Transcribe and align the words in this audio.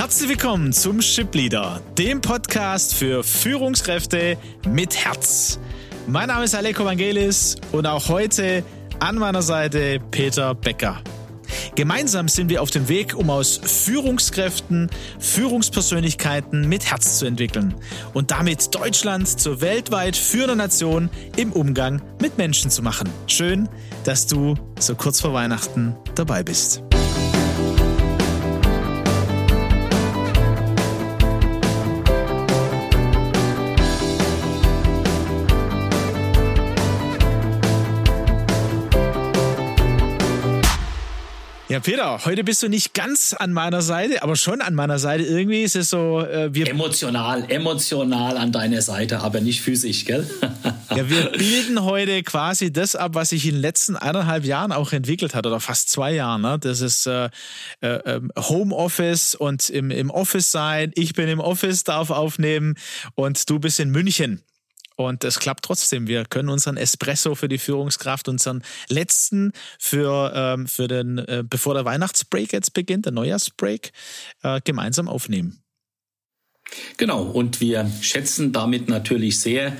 Herzlich 0.00 0.30
willkommen 0.30 0.72
zum 0.72 1.02
Ship 1.02 1.32
Leader, 1.34 1.82
dem 1.98 2.22
Podcast 2.22 2.94
für 2.94 3.22
Führungskräfte 3.22 4.38
mit 4.66 4.96
Herz. 4.96 5.60
Mein 6.06 6.28
Name 6.28 6.44
ist 6.44 6.54
Aleko 6.54 6.86
Vangelis 6.86 7.56
und 7.70 7.84
auch 7.84 8.08
heute 8.08 8.64
an 8.98 9.16
meiner 9.16 9.42
Seite 9.42 10.00
Peter 10.10 10.54
Becker. 10.54 11.02
Gemeinsam 11.74 12.28
sind 12.28 12.48
wir 12.48 12.62
auf 12.62 12.70
dem 12.70 12.88
Weg, 12.88 13.14
um 13.14 13.28
aus 13.28 13.60
Führungskräften 13.62 14.88
Führungspersönlichkeiten 15.18 16.66
mit 16.66 16.90
Herz 16.90 17.18
zu 17.18 17.26
entwickeln 17.26 17.74
und 18.14 18.30
damit 18.30 18.74
Deutschland 18.74 19.28
zur 19.28 19.60
weltweit 19.60 20.16
führenden 20.16 20.56
Nation 20.56 21.10
im 21.36 21.52
Umgang 21.52 22.00
mit 22.22 22.38
Menschen 22.38 22.70
zu 22.70 22.82
machen. 22.82 23.10
Schön, 23.26 23.68
dass 24.04 24.26
du 24.26 24.54
so 24.78 24.94
kurz 24.94 25.20
vor 25.20 25.34
Weihnachten 25.34 25.94
dabei 26.14 26.42
bist. 26.42 26.82
Ja, 41.70 41.78
Peter, 41.78 42.24
heute 42.24 42.42
bist 42.42 42.64
du 42.64 42.68
nicht 42.68 42.94
ganz 42.94 43.32
an 43.32 43.52
meiner 43.52 43.80
Seite, 43.80 44.24
aber 44.24 44.34
schon 44.34 44.60
an 44.60 44.74
meiner 44.74 44.98
Seite. 44.98 45.22
Irgendwie 45.22 45.62
ist 45.62 45.76
es 45.76 45.90
so, 45.90 46.20
äh, 46.20 46.52
wir. 46.52 46.68
Emotional, 46.68 47.48
emotional 47.48 48.36
an 48.38 48.50
deiner 48.50 48.82
Seite, 48.82 49.20
aber 49.20 49.40
nicht 49.40 49.60
physisch, 49.60 50.04
gell? 50.04 50.28
ja, 50.90 51.08
wir 51.08 51.30
bilden 51.30 51.84
heute 51.84 52.24
quasi 52.24 52.72
das 52.72 52.96
ab, 52.96 53.14
was 53.14 53.28
sich 53.28 53.44
in 53.46 53.52
den 53.52 53.60
letzten 53.60 53.94
eineinhalb 53.94 54.44
Jahren 54.44 54.72
auch 54.72 54.92
entwickelt 54.92 55.36
hat, 55.36 55.46
oder 55.46 55.60
fast 55.60 55.90
zwei 55.90 56.12
Jahren. 56.12 56.42
Ne? 56.42 56.58
Das 56.58 56.80
ist 56.80 57.06
äh, 57.06 57.26
äh, 57.82 58.00
ähm, 58.04 58.32
Homeoffice 58.36 59.36
und 59.36 59.70
im, 59.70 59.92
im 59.92 60.10
Office 60.10 60.50
sein. 60.50 60.90
Ich 60.96 61.12
bin 61.12 61.28
im 61.28 61.38
Office, 61.38 61.84
darf 61.84 62.10
aufnehmen 62.10 62.74
und 63.14 63.48
du 63.48 63.60
bist 63.60 63.78
in 63.78 63.90
München. 63.90 64.42
Und 65.00 65.24
es 65.24 65.38
klappt 65.38 65.64
trotzdem. 65.64 66.08
Wir 66.08 66.26
können 66.26 66.50
unseren 66.50 66.76
Espresso 66.76 67.34
für 67.34 67.48
die 67.48 67.56
Führungskraft, 67.56 68.28
unseren 68.28 68.62
letzten 68.88 69.52
für, 69.78 70.30
ähm, 70.34 70.66
für 70.66 70.88
den, 70.88 71.16
äh, 71.16 71.42
bevor 71.48 71.72
der 71.72 71.86
Weihnachtsbreak 71.86 72.52
jetzt 72.52 72.74
beginnt, 72.74 73.06
der 73.06 73.12
Neujahrsbreak, 73.12 73.92
äh, 74.42 74.60
gemeinsam 74.62 75.08
aufnehmen. 75.08 75.62
Genau, 76.98 77.22
und 77.22 77.62
wir 77.62 77.90
schätzen 78.02 78.52
damit 78.52 78.90
natürlich 78.90 79.40
sehr 79.40 79.74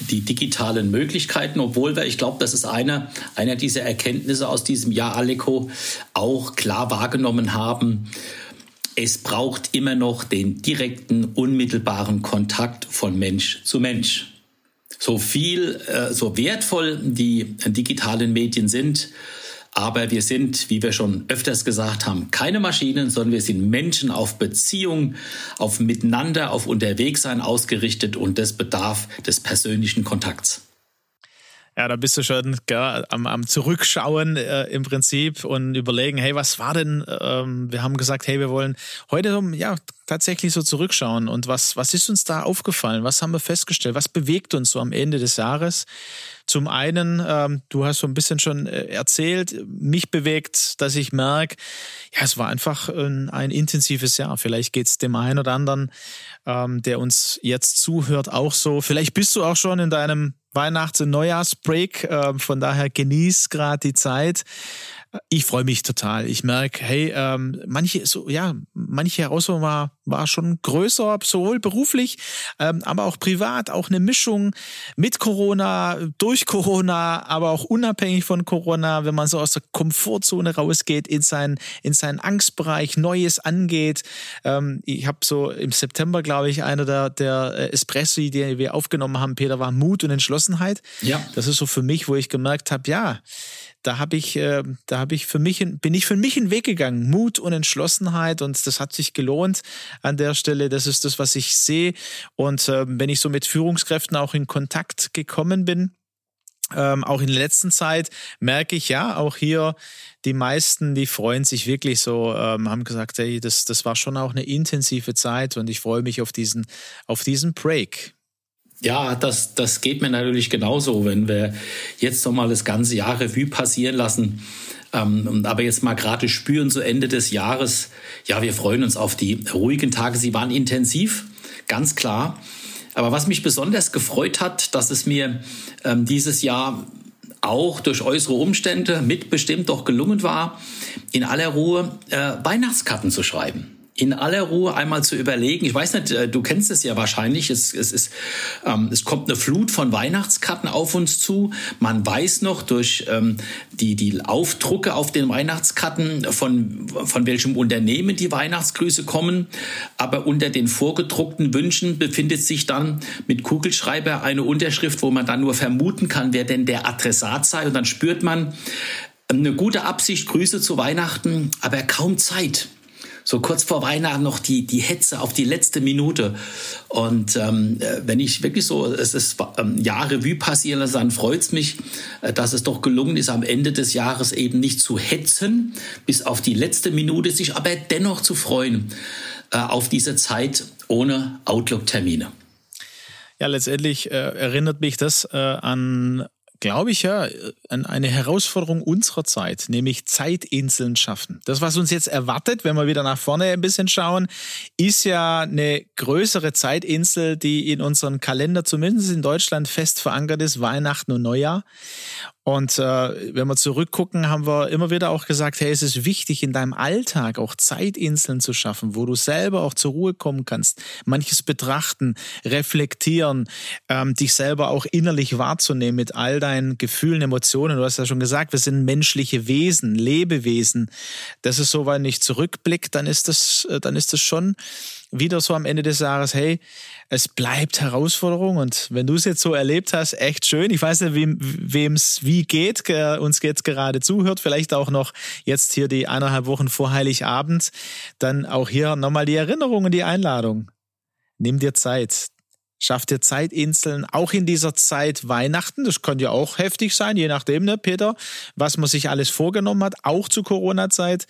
die 0.00 0.22
digitalen 0.22 0.90
Möglichkeiten, 0.90 1.60
obwohl 1.60 1.94
wir, 1.94 2.06
ich 2.06 2.16
glaube, 2.16 2.38
das 2.40 2.54
ist 2.54 2.64
einer 2.64 3.12
einer 3.34 3.56
dieser 3.56 3.82
Erkenntnisse 3.82 4.48
aus 4.48 4.64
diesem 4.64 4.90
Jahr, 4.90 5.16
Aleko, 5.16 5.70
auch 6.14 6.56
klar 6.56 6.90
wahrgenommen 6.90 7.52
haben. 7.52 8.10
Es 8.96 9.18
braucht 9.18 9.74
immer 9.74 9.96
noch 9.96 10.24
den 10.24 10.62
direkten, 10.62 11.26
unmittelbaren 11.26 12.22
Kontakt 12.22 12.86
von 12.86 13.18
Mensch 13.18 13.62
zu 13.64 13.78
Mensch 13.78 14.31
so 15.02 15.18
viel, 15.18 15.80
äh, 15.88 16.12
so 16.12 16.36
wertvoll 16.36 16.96
die 17.02 17.56
digitalen 17.66 18.32
Medien 18.32 18.68
sind. 18.68 19.08
Aber 19.74 20.12
wir 20.12 20.22
sind, 20.22 20.70
wie 20.70 20.80
wir 20.80 20.92
schon 20.92 21.24
öfters 21.26 21.64
gesagt 21.64 22.06
haben, 22.06 22.30
keine 22.30 22.60
Maschinen, 22.60 23.10
sondern 23.10 23.32
wir 23.32 23.40
sind 23.40 23.68
Menschen 23.68 24.12
auf 24.12 24.38
Beziehung, 24.38 25.16
auf 25.58 25.80
Miteinander, 25.80 26.52
auf 26.52 26.68
Unterwegssein 26.68 27.40
ausgerichtet 27.40 28.16
und 28.16 28.38
das 28.38 28.52
bedarf 28.52 29.08
des 29.26 29.40
persönlichen 29.40 30.04
Kontakts. 30.04 30.60
Ja, 31.76 31.88
da 31.88 31.96
bist 31.96 32.18
du 32.18 32.22
schon 32.22 32.58
gell, 32.66 33.04
am, 33.08 33.26
am 33.26 33.46
Zurückschauen 33.46 34.36
äh, 34.36 34.64
im 34.64 34.82
Prinzip 34.82 35.42
und 35.42 35.74
überlegen, 35.74 36.18
hey, 36.18 36.34
was 36.34 36.58
war 36.58 36.74
denn? 36.74 37.02
Ähm, 37.08 37.72
wir 37.72 37.82
haben 37.82 37.96
gesagt, 37.96 38.26
hey, 38.26 38.38
wir 38.38 38.50
wollen 38.50 38.76
heute 39.10 39.42
ja 39.54 39.76
tatsächlich 40.04 40.52
so 40.52 40.62
zurückschauen 40.62 41.28
und 41.28 41.46
was 41.46 41.74
was 41.74 41.94
ist 41.94 42.10
uns 42.10 42.24
da 42.24 42.42
aufgefallen? 42.42 43.04
Was 43.04 43.22
haben 43.22 43.32
wir 43.32 43.40
festgestellt? 43.40 43.94
Was 43.94 44.10
bewegt 44.10 44.52
uns 44.52 44.70
so 44.70 44.80
am 44.80 44.92
Ende 44.92 45.18
des 45.18 45.38
Jahres? 45.38 45.86
Zum 46.46 46.68
einen, 46.68 47.24
ähm, 47.26 47.62
du 47.70 47.86
hast 47.86 48.00
so 48.00 48.06
ein 48.06 48.12
bisschen 48.12 48.38
schon 48.38 48.66
äh, 48.66 48.86
erzählt, 48.88 49.56
mich 49.66 50.10
bewegt, 50.10 50.78
dass 50.82 50.94
ich 50.96 51.12
merke, 51.12 51.56
ja, 52.14 52.22
es 52.22 52.36
war 52.36 52.48
einfach 52.48 52.90
ein, 52.90 53.30
ein 53.30 53.50
intensives 53.50 54.18
Jahr. 54.18 54.36
Vielleicht 54.36 54.74
geht's 54.74 54.98
dem 54.98 55.16
einen 55.16 55.38
oder 55.38 55.52
anderen, 55.52 55.90
ähm, 56.44 56.82
der 56.82 56.98
uns 56.98 57.40
jetzt 57.42 57.80
zuhört, 57.80 58.30
auch 58.30 58.52
so. 58.52 58.82
Vielleicht 58.82 59.14
bist 59.14 59.34
du 59.36 59.44
auch 59.44 59.56
schon 59.56 59.78
in 59.78 59.88
deinem 59.88 60.34
Weihnachts- 60.54 61.00
und 61.00 61.10
Neujahrsbreak. 61.10 62.04
Äh, 62.04 62.38
von 62.38 62.60
daher 62.60 62.90
genieß 62.90 63.48
gerade 63.48 63.88
die 63.88 63.94
Zeit. 63.94 64.44
Ich 65.28 65.44
freue 65.44 65.64
mich 65.64 65.82
total. 65.82 66.26
Ich 66.26 66.42
merke, 66.42 66.82
hey, 66.82 67.12
ähm, 67.14 67.60
manche, 67.66 68.06
so, 68.06 68.30
ja, 68.30 68.54
manche 68.72 69.22
Herausforderung 69.22 69.62
war, 69.62 69.92
war 70.06 70.26
schon 70.26 70.58
größer, 70.62 71.18
sowohl 71.22 71.60
beruflich, 71.60 72.16
ähm, 72.58 72.82
aber 72.84 73.04
auch 73.04 73.18
privat, 73.18 73.68
auch 73.68 73.90
eine 73.90 74.00
Mischung 74.00 74.54
mit 74.96 75.18
Corona, 75.18 75.98
durch 76.16 76.46
Corona, 76.46 77.26
aber 77.26 77.50
auch 77.50 77.64
unabhängig 77.64 78.24
von 78.24 78.46
Corona, 78.46 79.04
wenn 79.04 79.14
man 79.14 79.26
so 79.26 79.38
aus 79.38 79.52
der 79.52 79.62
Komfortzone 79.72 80.54
rausgeht, 80.54 81.06
in 81.06 81.20
seinen, 81.20 81.58
in 81.82 81.92
seinen 81.92 82.18
Angstbereich, 82.18 82.96
Neues 82.96 83.38
angeht. 83.38 84.04
Ähm, 84.44 84.80
ich 84.86 85.06
habe 85.06 85.18
so 85.24 85.50
im 85.50 85.72
September, 85.72 86.22
glaube 86.22 86.48
ich, 86.48 86.62
einer 86.62 86.86
der, 86.86 87.10
der 87.10 87.52
äh, 87.54 87.72
Espressi, 87.72 88.30
die 88.30 88.56
wir 88.56 88.74
aufgenommen 88.74 89.20
haben, 89.20 89.34
Peter, 89.34 89.58
war 89.58 89.72
Mut 89.72 90.04
und 90.04 90.10
Entschlossenheit. 90.10 90.80
Ja. 91.02 91.22
Das 91.34 91.46
ist 91.46 91.58
so 91.58 91.66
für 91.66 91.82
mich, 91.82 92.08
wo 92.08 92.16
ich 92.16 92.30
gemerkt 92.30 92.70
habe, 92.70 92.90
ja, 92.90 93.20
da 93.82 93.98
habe 93.98 94.16
ich, 94.16 94.36
äh, 94.36 94.62
da 94.86 94.98
habe 94.98 95.14
ich 95.14 95.26
für 95.26 95.38
mich, 95.38 95.64
bin 95.80 95.94
ich 95.94 96.06
für 96.06 96.16
mich 96.16 96.36
einen 96.36 96.50
Weg 96.50 96.64
gegangen. 96.64 97.10
Mut 97.10 97.38
und 97.38 97.52
Entschlossenheit 97.52 98.42
und 98.42 98.66
das 98.66 98.80
hat 98.80 98.92
sich 98.92 99.12
gelohnt 99.12 99.62
an 100.02 100.16
der 100.16 100.34
Stelle. 100.34 100.68
Das 100.68 100.86
ist 100.86 101.04
das, 101.04 101.18
was 101.18 101.36
ich 101.36 101.56
sehe. 101.56 101.94
Und 102.36 102.68
äh, 102.68 102.84
wenn 102.86 103.08
ich 103.08 103.20
so 103.20 103.28
mit 103.28 103.44
Führungskräften 103.44 104.16
auch 104.16 104.34
in 104.34 104.46
Kontakt 104.46 105.12
gekommen 105.14 105.64
bin, 105.64 105.96
ähm, 106.74 107.04
auch 107.04 107.20
in 107.20 107.26
der 107.26 107.36
letzten 107.36 107.70
Zeit 107.70 108.10
merke 108.40 108.76
ich 108.76 108.88
ja 108.88 109.16
auch 109.16 109.36
hier, 109.36 109.74
die 110.24 110.32
meisten, 110.32 110.94
die 110.94 111.06
freuen 111.06 111.44
sich 111.44 111.66
wirklich 111.66 112.00
so, 112.00 112.34
ähm, 112.34 112.68
haben 112.68 112.84
gesagt, 112.84 113.18
hey, 113.18 113.40
das, 113.40 113.64
das 113.64 113.84
war 113.84 113.96
schon 113.96 114.16
auch 114.16 114.30
eine 114.30 114.44
intensive 114.44 115.14
Zeit 115.14 115.56
und 115.56 115.68
ich 115.68 115.80
freue 115.80 116.02
mich 116.02 116.22
auf 116.22 116.32
diesen, 116.32 116.66
auf 117.06 117.24
diesen 117.24 117.54
Break. 117.54 118.14
Ja, 118.82 119.14
das, 119.14 119.54
das 119.54 119.80
geht 119.80 120.02
mir 120.02 120.10
natürlich 120.10 120.50
genauso, 120.50 121.04
wenn 121.04 121.28
wir 121.28 121.54
jetzt 121.98 122.24
noch 122.24 122.32
mal 122.32 122.48
das 122.48 122.64
ganze 122.64 122.96
Jahr 122.96 123.20
Revue 123.20 123.46
passieren 123.46 123.94
lassen. 123.94 124.42
Ähm, 124.92 125.46
aber 125.46 125.62
jetzt 125.62 125.84
mal 125.84 125.94
gerade 125.94 126.28
spüren, 126.28 126.68
zu 126.68 126.80
Ende 126.80 127.06
des 127.06 127.30
Jahres, 127.30 127.90
ja, 128.26 128.42
wir 128.42 128.52
freuen 128.52 128.82
uns 128.82 128.96
auf 128.96 129.14
die 129.14 129.44
ruhigen 129.54 129.92
Tage. 129.92 130.18
Sie 130.18 130.34
waren 130.34 130.50
intensiv, 130.50 131.26
ganz 131.68 131.94
klar. 131.94 132.40
Aber 132.94 133.12
was 133.12 133.28
mich 133.28 133.42
besonders 133.44 133.92
gefreut 133.92 134.40
hat, 134.40 134.74
dass 134.74 134.90
es 134.90 135.06
mir 135.06 135.40
ähm, 135.84 136.04
dieses 136.04 136.42
Jahr 136.42 136.84
auch 137.40 137.80
durch 137.80 138.02
äußere 138.02 138.34
Umstände 138.34 139.00
mitbestimmt 139.00 139.68
doch 139.68 139.84
gelungen 139.84 140.22
war, 140.24 140.60
in 141.12 141.22
aller 141.22 141.48
Ruhe 141.48 141.98
äh, 142.10 142.32
Weihnachtskarten 142.42 143.12
zu 143.12 143.22
schreiben 143.22 143.81
in 143.94 144.14
aller 144.14 144.42
Ruhe 144.42 144.74
einmal 144.74 145.04
zu 145.04 145.16
überlegen. 145.16 145.66
Ich 145.66 145.74
weiß 145.74 145.92
nicht, 145.92 146.10
äh, 146.12 146.26
du 146.26 146.40
kennst 146.42 146.70
es 146.70 146.82
ja 146.82 146.96
wahrscheinlich. 146.96 147.50
Es, 147.50 147.74
es, 147.74 147.92
ist, 147.92 148.10
ähm, 148.64 148.88
es 148.90 149.04
kommt 149.04 149.28
eine 149.28 149.36
Flut 149.36 149.70
von 149.70 149.92
Weihnachtskarten 149.92 150.68
auf 150.68 150.94
uns 150.94 151.18
zu. 151.18 151.52
Man 151.78 152.04
weiß 152.04 152.40
noch 152.40 152.62
durch 152.62 153.04
ähm, 153.10 153.36
die, 153.70 153.94
die 153.94 154.24
Aufdrucke 154.24 154.94
auf 154.94 155.12
den 155.12 155.28
Weihnachtskarten, 155.28 156.24
von, 156.32 156.88
von 156.88 157.26
welchem 157.26 157.56
Unternehmen 157.56 158.16
die 158.16 158.32
Weihnachtsgrüße 158.32 159.04
kommen. 159.04 159.46
Aber 159.98 160.26
unter 160.26 160.48
den 160.48 160.68
vorgedruckten 160.68 161.52
Wünschen 161.52 161.98
befindet 161.98 162.42
sich 162.42 162.64
dann 162.64 163.00
mit 163.26 163.42
Kugelschreiber 163.42 164.22
eine 164.22 164.42
Unterschrift, 164.42 165.02
wo 165.02 165.10
man 165.10 165.26
dann 165.26 165.42
nur 165.42 165.52
vermuten 165.52 166.08
kann, 166.08 166.32
wer 166.32 166.44
denn 166.44 166.64
der 166.64 166.88
Adressat 166.88 167.44
sei. 167.44 167.66
Und 167.66 167.74
dann 167.74 167.84
spürt 167.84 168.22
man 168.22 168.54
eine 169.28 169.52
gute 169.54 169.84
Absicht, 169.84 170.28
Grüße 170.28 170.62
zu 170.62 170.78
Weihnachten, 170.78 171.50
aber 171.60 171.82
kaum 171.82 172.16
Zeit 172.16 172.68
so 173.32 173.40
kurz 173.40 173.64
vor 173.64 173.80
Weihnachten 173.80 174.22
noch 174.22 174.38
die, 174.38 174.66
die 174.66 174.80
Hetze 174.80 175.18
auf 175.22 175.32
die 175.32 175.44
letzte 175.44 175.80
Minute. 175.80 176.34
Und 176.88 177.34
ähm, 177.36 177.78
äh, 177.80 178.02
wenn 178.04 178.20
ich 178.20 178.42
wirklich 178.42 178.66
so, 178.66 178.92
es 178.92 179.14
ist 179.14 179.38
ähm, 179.56 179.78
Jahre 179.78 180.16
Revue 180.16 180.34
passieren 180.34 180.80
lasse, 180.80 180.92
dann 180.92 181.10
freut's 181.10 181.50
mich, 181.50 181.78
äh, 182.20 182.34
dass 182.34 182.52
es 182.52 182.62
doch 182.62 182.82
gelungen 182.82 183.16
ist, 183.16 183.30
am 183.30 183.42
Ende 183.42 183.72
des 183.72 183.94
Jahres 183.94 184.32
eben 184.32 184.60
nicht 184.60 184.80
zu 184.80 184.98
hetzen, 184.98 185.72
bis 186.04 186.26
auf 186.26 186.42
die 186.42 186.52
letzte 186.52 186.90
Minute, 186.90 187.30
sich 187.30 187.56
aber 187.56 187.74
dennoch 187.74 188.20
zu 188.20 188.34
freuen 188.34 188.92
äh, 189.50 189.56
auf 189.56 189.88
diese 189.88 190.14
Zeit 190.14 190.64
ohne 190.88 191.40
Outlook-Termine. 191.46 192.30
Ja, 193.40 193.46
letztendlich 193.46 194.10
äh, 194.10 194.14
erinnert 194.14 194.82
mich 194.82 194.98
das 194.98 195.26
äh, 195.32 195.38
an 195.38 196.26
glaube 196.62 196.92
ich 196.92 197.02
ja, 197.02 197.26
an 197.68 197.86
eine 197.86 198.06
Herausforderung 198.06 198.82
unserer 198.82 199.24
Zeit, 199.24 199.64
nämlich 199.66 200.06
Zeitinseln 200.06 200.94
schaffen. 200.94 201.40
Das, 201.44 201.60
was 201.60 201.76
uns 201.76 201.90
jetzt 201.90 202.06
erwartet, 202.06 202.62
wenn 202.62 202.76
wir 202.76 202.86
wieder 202.86 203.02
nach 203.02 203.18
vorne 203.18 203.46
ein 203.46 203.60
bisschen 203.60 203.88
schauen, 203.88 204.28
ist 204.76 205.02
ja 205.02 205.40
eine 205.40 205.84
größere 205.96 206.52
Zeitinsel, 206.52 207.36
die 207.36 207.72
in 207.72 207.80
unserem 207.80 208.20
Kalender, 208.20 208.62
zumindest 208.62 209.10
in 209.10 209.22
Deutschland, 209.22 209.66
fest 209.66 210.00
verankert 210.00 210.40
ist, 210.40 210.60
Weihnachten 210.60 211.10
und 211.10 211.22
Neujahr. 211.22 211.64
Und 212.44 212.76
äh, 212.78 213.34
wenn 213.34 213.46
wir 213.46 213.54
zurückgucken, 213.54 214.28
haben 214.28 214.46
wir 214.46 214.68
immer 214.70 214.90
wieder 214.90 215.10
auch 215.10 215.26
gesagt, 215.26 215.60
hey, 215.60 215.70
es 215.70 215.82
ist 215.82 216.04
wichtig, 216.04 216.42
in 216.42 216.52
deinem 216.52 216.72
Alltag 216.72 217.38
auch 217.38 217.54
Zeitinseln 217.54 218.40
zu 218.40 218.52
schaffen, 218.52 218.96
wo 218.96 219.06
du 219.06 219.14
selber 219.14 219.60
auch 219.60 219.74
zur 219.74 219.92
Ruhe 219.92 220.14
kommen 220.14 220.44
kannst, 220.44 220.82
manches 221.04 221.44
betrachten, 221.44 222.16
reflektieren, 222.44 223.48
ähm, 223.88 224.14
dich 224.14 224.34
selber 224.34 224.68
auch 224.68 224.86
innerlich 224.90 225.38
wahrzunehmen 225.38 225.94
mit 225.94 226.16
all 226.16 226.40
deinen 226.40 226.78
Gefühlen, 226.78 227.22
Emotionen. 227.22 227.76
Du 227.76 227.84
hast 227.84 227.98
ja 227.98 228.06
schon 228.06 228.20
gesagt, 228.20 228.52
wir 228.52 228.58
sind 228.58 228.84
menschliche 228.84 229.46
Wesen, 229.46 229.94
Lebewesen. 229.94 230.90
Das 231.42 231.60
ist 231.60 231.70
so, 231.70 231.86
wenn 231.86 232.04
ich 232.04 232.22
zurückblicke, 232.22 232.90
dann 232.90 233.06
ist 233.06 233.28
das, 233.28 233.68
äh, 233.70 233.78
dann 233.78 233.94
ist 233.94 234.12
das 234.12 234.20
schon 234.20 234.56
wieder 235.12 235.40
so 235.42 235.54
am 235.54 235.66
Ende 235.66 235.82
des 235.82 235.98
Jahres, 236.00 236.34
hey, 236.34 236.58
es 237.10 237.28
bleibt 237.28 237.80
Herausforderung 237.80 238.56
und 238.56 238.88
wenn 238.90 239.06
du 239.06 239.14
es 239.14 239.26
jetzt 239.26 239.42
so 239.42 239.54
erlebt 239.54 239.92
hast, 239.92 240.14
echt 240.14 240.46
schön. 240.46 240.70
Ich 240.70 240.80
weiß 240.80 241.02
nicht, 241.02 241.14
wem 241.14 241.92
es 241.92 242.24
wie 242.24 242.44
geht, 242.44 242.88
uns 243.20 243.40
jetzt 243.42 243.64
gerade 243.64 244.00
zuhört, 244.00 244.40
vielleicht 244.40 244.72
auch 244.72 244.90
noch 244.90 245.12
jetzt 245.44 245.74
hier 245.74 245.86
die 245.86 246.08
eineinhalb 246.08 246.46
Wochen 246.46 246.68
vor 246.68 246.92
Heiligabend, 246.92 247.70
dann 248.18 248.46
auch 248.46 248.70
hier 248.70 248.96
nochmal 248.96 249.26
die 249.26 249.36
Erinnerung 249.36 249.84
und 249.84 249.92
die 249.92 250.02
Einladung. 250.02 250.70
Nimm 251.38 251.58
dir 251.58 251.74
Zeit. 251.74 252.28
Schaff 252.78 253.06
dir 253.06 253.20
Zeitinseln, 253.20 254.04
auch 254.06 254.32
in 254.32 254.44
dieser 254.44 254.74
Zeit 254.74 255.28
Weihnachten. 255.28 255.84
Das 255.84 256.02
könnte 256.02 256.24
ja 256.24 256.30
auch 256.30 256.58
heftig 256.58 256.96
sein, 256.96 257.16
je 257.16 257.28
nachdem, 257.28 257.64
ne, 257.64 257.78
Peter, 257.78 258.16
was 258.56 258.76
man 258.76 258.88
sich 258.88 259.08
alles 259.08 259.30
vorgenommen 259.30 259.84
hat, 259.84 259.94
auch 260.02 260.28
zu 260.28 260.42
Corona-Zeit, 260.42 261.28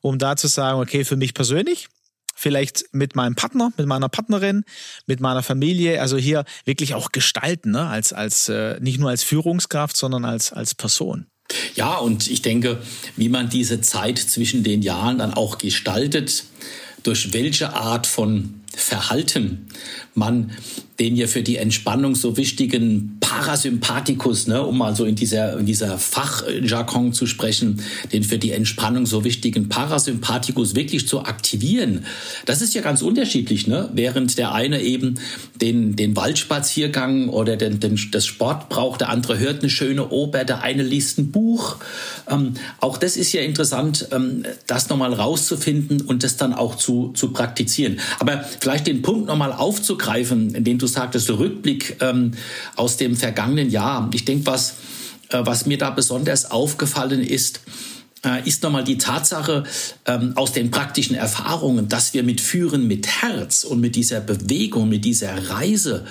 um 0.00 0.18
da 0.18 0.36
zu 0.36 0.46
sagen, 0.46 0.78
okay, 0.80 1.04
für 1.04 1.16
mich 1.16 1.34
persönlich, 1.34 1.88
vielleicht 2.34 2.84
mit 2.92 3.14
meinem 3.14 3.34
Partner, 3.34 3.72
mit 3.76 3.86
meiner 3.86 4.08
Partnerin, 4.08 4.64
mit 5.06 5.20
meiner 5.20 5.42
Familie, 5.42 6.00
also 6.00 6.16
hier 6.16 6.44
wirklich 6.64 6.94
auch 6.94 7.12
gestalten, 7.12 7.72
ne? 7.72 7.86
als, 7.86 8.12
als 8.12 8.48
äh, 8.48 8.78
nicht 8.80 8.98
nur 8.98 9.10
als 9.10 9.22
Führungskraft, 9.22 9.96
sondern 9.96 10.24
als, 10.24 10.52
als 10.52 10.74
Person. 10.74 11.26
Ja, 11.74 11.96
und 11.96 12.28
ich 12.28 12.42
denke, 12.42 12.80
wie 13.16 13.28
man 13.28 13.48
diese 13.48 13.80
Zeit 13.80 14.18
zwischen 14.18 14.62
den 14.62 14.82
Jahren 14.82 15.18
dann 15.18 15.34
auch 15.34 15.58
gestaltet, 15.58 16.44
durch 17.02 17.32
welche 17.32 17.74
Art 17.74 18.06
von 18.06 18.62
Verhalten 18.74 19.68
man 20.14 20.52
den 21.02 21.16
ja 21.16 21.26
für 21.26 21.42
die 21.42 21.56
Entspannung 21.56 22.14
so 22.14 22.36
wichtigen 22.36 23.16
Parasympathikus, 23.18 24.46
ne, 24.46 24.62
um 24.62 24.78
mal 24.78 24.94
so 24.94 25.04
in 25.04 25.16
dieser, 25.16 25.58
in 25.58 25.66
dieser 25.66 25.98
Fachjargon 25.98 27.12
zu 27.12 27.26
sprechen, 27.26 27.82
den 28.12 28.22
für 28.22 28.38
die 28.38 28.52
Entspannung 28.52 29.04
so 29.04 29.24
wichtigen 29.24 29.68
Parasympathikus 29.68 30.76
wirklich 30.76 31.08
zu 31.08 31.24
aktivieren. 31.24 32.04
Das 32.46 32.62
ist 32.62 32.72
ja 32.74 32.82
ganz 32.82 33.02
unterschiedlich, 33.02 33.66
ne? 33.66 33.90
Während 33.94 34.38
der 34.38 34.52
eine 34.52 34.80
eben 34.80 35.16
den, 35.60 35.96
den 35.96 36.14
Waldspaziergang 36.14 37.30
oder 37.30 37.56
den, 37.56 37.80
den, 37.80 37.98
das 38.12 38.24
Sport 38.24 38.68
braucht, 38.68 39.00
der 39.00 39.08
andere 39.08 39.40
hört 39.40 39.62
eine 39.62 39.70
schöne 39.70 40.10
Oper, 40.10 40.44
der 40.44 40.62
eine 40.62 40.84
liest 40.84 41.18
ein 41.18 41.32
Buch. 41.32 41.78
Ähm, 42.30 42.54
auch 42.78 42.96
das 42.96 43.16
ist 43.16 43.32
ja 43.32 43.40
interessant, 43.40 44.06
ähm, 44.12 44.44
das 44.68 44.88
nochmal 44.88 45.14
rauszufinden 45.14 46.02
und 46.02 46.22
das 46.22 46.36
dann 46.36 46.52
auch 46.52 46.76
zu, 46.76 47.12
zu 47.16 47.32
praktizieren. 47.32 47.98
Aber 48.20 48.44
vielleicht 48.60 48.86
den 48.86 49.02
Punkt 49.02 49.26
nochmal 49.26 49.52
aufzugreifen, 49.52 50.62
dem 50.62 50.78
du 50.78 50.86
sagtest, 50.92 51.30
Rückblick 51.30 51.96
ähm, 52.00 52.32
aus 52.76 52.96
dem 52.96 53.16
vergangenen 53.16 53.70
Jahr. 53.70 54.08
Ich 54.12 54.24
denke, 54.24 54.46
was, 54.46 54.74
äh, 55.30 55.40
was 55.42 55.66
mir 55.66 55.78
da 55.78 55.90
besonders 55.90 56.50
aufgefallen 56.50 57.22
ist, 57.22 57.60
äh, 58.24 58.46
ist 58.46 58.62
nochmal 58.62 58.84
die 58.84 58.98
Tatsache 58.98 59.64
ähm, 60.06 60.32
aus 60.36 60.52
den 60.52 60.70
praktischen 60.70 61.16
Erfahrungen, 61.16 61.88
dass 61.88 62.14
wir 62.14 62.22
mit 62.22 62.40
Führen 62.40 62.86
mit 62.86 63.06
Herz 63.22 63.64
und 63.64 63.80
mit 63.80 63.96
dieser 63.96 64.20
Bewegung, 64.20 64.88
mit 64.88 65.04
dieser 65.04 65.50
Reise 65.50 66.06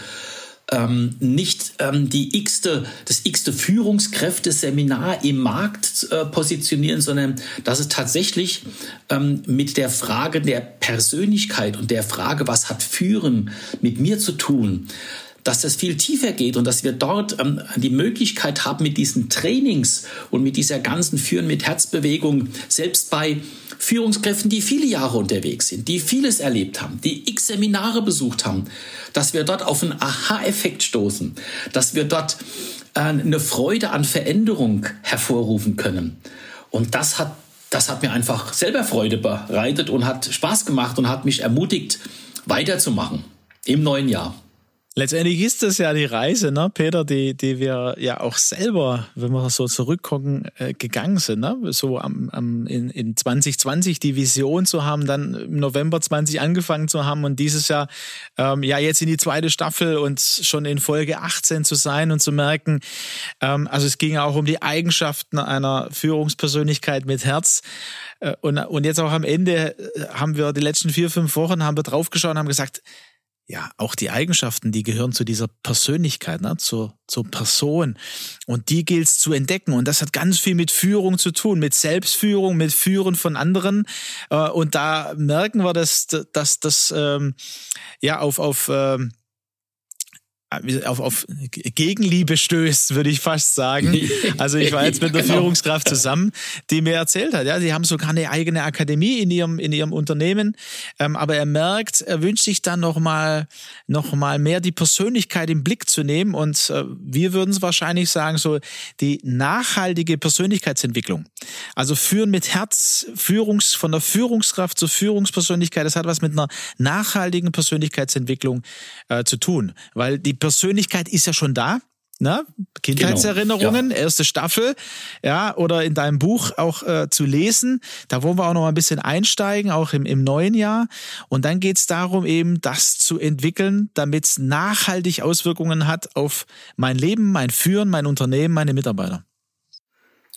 ähm, 0.72 1.16
nicht 1.20 1.74
ähm, 1.80 2.10
die 2.10 2.38
x-te, 2.38 2.86
das 3.06 3.22
x-te 3.26 3.52
Führungskräfteseminar 3.52 5.24
im 5.24 5.38
Markt 5.38 6.08
äh, 6.12 6.26
positionieren, 6.26 7.02
sondern 7.02 7.36
dass 7.64 7.80
es 7.80 7.90
tatsächlich 7.90 8.64
ähm, 9.10 9.44
mit 9.46 9.78
der 9.78 9.90
Frage 9.90 10.42
der 10.42 10.62
Persönlichkeit 10.62 11.78
und 11.78 11.92
der 11.92 12.04
Frage, 12.04 12.48
was 12.48 12.70
hat 12.70 12.84
Führen 12.84 13.52
mit 13.82 14.00
mir 14.00 14.18
zu 14.18 14.32
tun, 14.32 14.88
dass 15.44 15.62
das 15.62 15.76
viel 15.76 15.98
tiefer 15.98 16.32
geht 16.32 16.56
und 16.56 16.66
dass 16.66 16.84
wir 16.84 16.94
dort 16.94 17.40
ähm, 17.40 17.62
die 17.76 17.90
Möglichkeit 17.90 18.64
haben, 18.66 18.84
mit 18.84 18.98
diesen 18.98 19.30
Trainings 19.30 20.06
und 20.30 20.44
mit 20.44 20.56
dieser 20.56 20.80
ganzen 20.80 21.18
Führen 21.18 21.48
mit 21.48 21.66
Herzbewegung, 21.66 22.48
selbst 22.70 23.10
bei 23.10 23.42
Führungskräften, 23.82 24.52
die 24.52 24.62
viele 24.62 24.86
Jahre 24.86 25.18
unterwegs 25.18 25.70
sind, 25.70 25.88
die 25.88 26.00
vieles 26.00 26.40
erlebt 26.40 26.84
haben, 26.84 27.02
die 27.02 27.28
x 27.28 27.48
Seminare 27.48 28.04
besucht 28.04 28.46
haben, 28.46 28.66
dass 29.12 29.34
wir 29.34 29.44
dort 29.44 29.64
auf 29.64 29.82
einen 29.82 30.00
Aha-Effekt 30.00 30.84
stoßen, 30.84 31.34
dass 31.74 31.96
wir 31.96 32.04
dort 32.04 32.38
äh, 32.94 33.00
eine 33.00 33.40
Freude 33.40 33.90
an 33.90 34.04
Veränderung 34.04 34.86
hervorrufen 35.02 35.78
können. 35.78 36.18
Und 36.70 36.94
das 36.94 37.18
hat, 37.18 37.36
das 37.72 37.90
hat 37.90 38.04
mir 38.04 38.12
einfach 38.12 38.54
selber 38.54 38.84
Freude 38.84 39.18
bereitet 39.18 39.90
und 39.90 40.06
hat 40.06 40.32
Spaß 40.32 40.68
gemacht 40.68 41.00
und 41.00 41.10
hat 41.10 41.26
mich 41.26 41.42
ermutigt, 41.42 41.98
weiterzumachen 42.46 43.24
im 43.66 43.82
neuen 43.82 44.10
Jahr. 44.10 44.41
Letztendlich 44.94 45.40
ist 45.40 45.64
das 45.64 45.78
ja 45.78 45.94
die 45.94 46.04
Reise, 46.04 46.52
ne, 46.52 46.70
Peter, 46.70 47.06
die, 47.06 47.34
die 47.34 47.60
wir 47.60 47.96
ja 47.98 48.20
auch 48.20 48.36
selber, 48.36 49.08
wenn 49.16 49.32
wir 49.32 49.50
so 49.50 49.66
zurückgucken, 49.66 50.50
äh, 50.58 50.74
gegangen 50.74 51.18
sind. 51.18 51.40
Ne? 51.40 51.58
So 51.70 51.98
am, 51.98 52.30
am, 52.30 52.68
in, 52.68 52.90
in 52.90 53.16
2020 53.16 54.00
die 54.00 54.18
Vision 54.18 54.66
zu 54.66 54.84
haben, 54.84 55.08
dann 55.08 55.34
im 55.34 55.60
November 55.62 56.02
20 56.02 56.42
angefangen 56.42 56.90
zu 56.90 57.06
haben 57.06 57.24
und 57.24 57.38
dieses 57.38 57.70
Jahr 57.70 57.88
ähm, 58.38 58.64
ja 58.64 58.80
jetzt 58.80 59.02
in 59.02 59.08
die 59.08 59.16
zweite 59.16 59.50
Staffel 59.50 59.96
und 59.96 60.20
schon 60.20 60.66
in 60.66 60.78
Folge 60.78 61.20
18 61.20 61.64
zu 61.64 61.76
sein 61.76 62.12
und 62.12 62.22
zu 62.22 62.34
merken, 62.34 62.82
ähm, 63.40 63.70
also 63.72 63.88
es 63.88 63.98
ging 63.98 64.18
auch 64.18 64.36
um 64.36 64.46
die 64.46 64.62
Eigenschaften 64.62 65.40
einer 65.40 65.88
Führungspersönlichkeit 65.92 67.06
mit 67.06 67.24
Herz. 67.24 67.62
Äh, 68.20 68.36
und, 68.42 68.58
und 68.58 68.86
jetzt 68.86 69.00
auch 69.00 69.14
am 69.14 69.24
Ende 69.24 69.78
äh, 69.80 70.08
haben 70.10 70.36
wir 70.36 70.52
die 70.52 70.60
letzten 70.60 70.90
vier, 70.90 71.10
fünf 71.10 71.38
Wochen 71.38 71.64
haben 71.64 71.78
wir 71.78 71.84
draufgeschaut 71.84 72.32
und 72.32 72.38
haben 72.38 72.50
gesagt, 72.50 72.82
ja, 73.48 73.70
auch 73.78 73.96
die 73.96 74.10
Eigenschaften, 74.10 74.72
die 74.72 74.84
gehören 74.84 75.12
zu 75.12 75.24
dieser 75.24 75.48
Persönlichkeit, 75.48 76.42
ne, 76.42 76.56
zur, 76.58 76.98
zur 77.08 77.30
Person. 77.30 77.98
Und 78.46 78.70
die 78.70 78.86
gilt 78.86 79.08
es 79.08 79.20
zu 79.20 79.34
entdecken. 79.34 79.74
Und 79.74 79.88
das 79.88 80.02
hat 80.02 80.14
ganz 80.14 80.40
viel 80.40 80.56
mit 80.56 80.72
Führung 80.72 81.18
zu 81.18 81.32
tun, 81.32 81.60
mit 81.60 81.74
Selbstführung, 81.74 82.56
mit 82.56 82.72
Führen 82.72 83.16
von 83.16 83.36
anderen. 83.36 83.86
Äh, 84.30 84.48
und 84.50 84.76
da 84.76 85.14
merken 85.18 85.64
wir, 85.64 85.74
dass, 85.74 86.08
dass 86.08 86.60
das 86.60 86.94
ähm, 86.96 87.36
ja 88.02 88.20
auf, 88.20 88.40
auf 88.40 88.70
ähm, 88.72 89.12
auf, 90.86 91.00
auf 91.00 91.26
Gegenliebe 91.30 92.36
stößt, 92.36 92.94
würde 92.94 93.10
ich 93.10 93.20
fast 93.22 93.56
sagen. 93.56 94.00
Also 94.38 94.58
ich 94.58 94.72
war 94.72 94.86
jetzt 94.86 95.02
mit 95.02 95.14
einer 95.14 95.22
genau. 95.22 95.36
Führungskraft 95.36 95.88
zusammen, 95.88 96.32
die 96.70 96.82
mir 96.82 96.96
erzählt 96.96 97.34
hat, 97.34 97.46
ja, 97.46 97.60
sie 97.60 97.74
haben 97.74 97.84
sogar 97.84 98.10
eine 98.10 98.30
eigene 98.30 98.64
Akademie 98.64 99.20
in 99.20 99.30
ihrem 99.30 99.60
in 99.60 99.72
ihrem 99.72 99.94
Unternehmen, 99.94 100.56
ähm, 101.00 101.16
aber 101.16 101.36
er 101.36 101.46
merkt, 101.46 102.02
er 102.02 102.22
wünscht 102.22 102.44
sich 102.44 102.62
dann 102.62 102.80
noch 102.80 103.00
mal 103.00 103.48
noch 103.88 104.14
mal 104.14 104.40
mehr 104.40 104.60
die 104.60 104.72
Persönlichkeit 104.72 105.50
im 105.50 105.64
Blick 105.64 105.90
zu 105.90 106.04
nehmen 106.04 106.34
und 106.34 106.70
äh, 106.70 106.84
wir 107.00 107.34
würden 107.34 107.52
es 107.52 107.62
wahrscheinlich 107.62 108.10
sagen 108.10 108.38
so 108.38 108.60
die 109.00 109.20
nachhaltige 109.24 110.18
Persönlichkeitsentwicklung. 110.18 111.26
Also 111.76 111.96
führen 111.96 112.32
mit 112.32 112.54
Herz, 112.54 113.08
Führungs 113.16 113.74
von 113.74 113.92
der 113.92 114.02
Führungskraft 114.02 114.78
zur 114.78 114.90
Führungspersönlichkeit, 114.90 115.86
das 115.86 115.96
hat 115.96 116.06
was 116.06 116.22
mit 116.22 116.32
einer 116.32 116.48
nachhaltigen 116.78 117.52
Persönlichkeitsentwicklung 117.52 118.64
äh, 119.10 119.24
zu 119.24 119.38
tun, 119.38 119.74
weil 119.94 120.20
die 120.20 120.34
Persönlichkeit 120.42 121.08
ist 121.08 121.26
ja 121.26 121.32
schon 121.32 121.54
da. 121.54 121.80
Ne? 122.20 122.46
Kindheitserinnerungen, 122.84 123.90
genau. 123.90 123.96
ja. 123.96 124.04
erste 124.04 124.24
Staffel, 124.24 124.76
ja, 125.24 125.56
oder 125.58 125.84
in 125.84 125.96
deinem 125.96 126.20
Buch 126.20 126.52
auch 126.56 126.84
äh, 126.84 127.10
zu 127.10 127.26
lesen. 127.26 127.82
Da 128.10 128.22
wollen 128.22 128.38
wir 128.38 128.48
auch 128.48 128.54
noch 128.54 128.62
mal 128.62 128.68
ein 128.68 128.76
bisschen 128.76 129.00
einsteigen, 129.00 129.72
auch 129.72 129.94
im, 129.94 130.06
im 130.06 130.24
neuen 130.24 130.54
Jahr. 130.54 130.88
Und 131.30 131.46
dann 131.46 131.60
geht 131.60 131.78
es 131.78 131.88
darum, 131.88 132.28
eben 132.28 132.62
das 132.62 133.00
zu 133.00 133.18
entwickeln, 133.18 133.90
damit 133.96 134.26
es 134.26 134.38
nachhaltig 134.38 135.24
Auswirkungen 135.24 135.88
hat 135.88 136.16
auf 136.16 136.46
mein 136.76 136.96
Leben, 136.96 137.32
mein 137.32 137.50
Führen, 137.50 137.90
mein 137.90 138.06
Unternehmen, 138.06 138.54
meine 138.54 138.76
Mitarbeiter. 138.76 139.26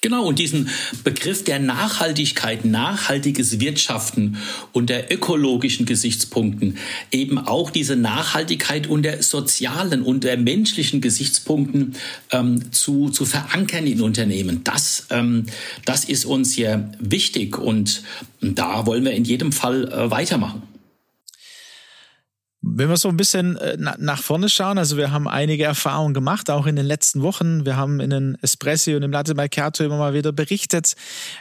Genau, 0.04 0.26
und 0.26 0.38
diesen 0.38 0.68
Begriff 1.02 1.44
der 1.44 1.58
Nachhaltigkeit, 1.58 2.66
nachhaltiges 2.66 3.58
Wirtschaften 3.58 4.37
unter 4.73 5.11
ökologischen 5.11 5.87
Gesichtspunkten, 5.87 6.76
eben 7.11 7.38
auch 7.38 7.70
diese 7.70 7.96
Nachhaltigkeit 7.96 8.87
unter 8.87 9.23
sozialen, 9.23 10.02
unter 10.02 10.37
menschlichen 10.37 11.00
Gesichtspunkten 11.00 11.94
ähm, 12.32 12.70
zu, 12.70 13.08
zu 13.08 13.25
verankern 13.25 13.87
in 13.87 14.02
Unternehmen. 14.02 14.61
Das, 14.62 15.06
ähm, 15.08 15.46
das 15.87 16.04
ist 16.04 16.26
uns 16.26 16.54
ja 16.56 16.87
wichtig 16.99 17.56
und 17.56 18.02
da 18.42 18.84
wollen 18.84 19.06
wir 19.06 19.12
in 19.12 19.25
jedem 19.25 19.52
Fall 19.52 19.90
äh, 19.90 20.11
weitermachen 20.11 20.73
wenn 22.66 22.88
wir 22.88 22.97
so 22.97 23.09
ein 23.09 23.16
bisschen 23.16 23.56
äh, 23.56 23.76
nach 23.78 24.23
vorne 24.23 24.49
schauen, 24.49 24.78
also 24.78 24.97
wir 24.97 25.11
haben 25.11 25.28
einige 25.28 25.64
Erfahrungen 25.64 26.14
gemacht, 26.14 26.50
auch 26.50 26.66
in 26.66 26.76
den 26.76 26.87
letzten 26.87 27.23
Wochen. 27.23 27.66
Wir 27.66 27.76
haben 27.76 28.00
in 28.00 28.11
den 28.11 28.38
Espressi 28.40 28.94
und 28.94 29.02
im 29.02 29.12
Latte 29.12 29.35
Macchiato 29.35 29.85
immer 29.85 29.99
mal 29.99 30.14
wieder 30.14 30.33
berichtet 30.33 30.94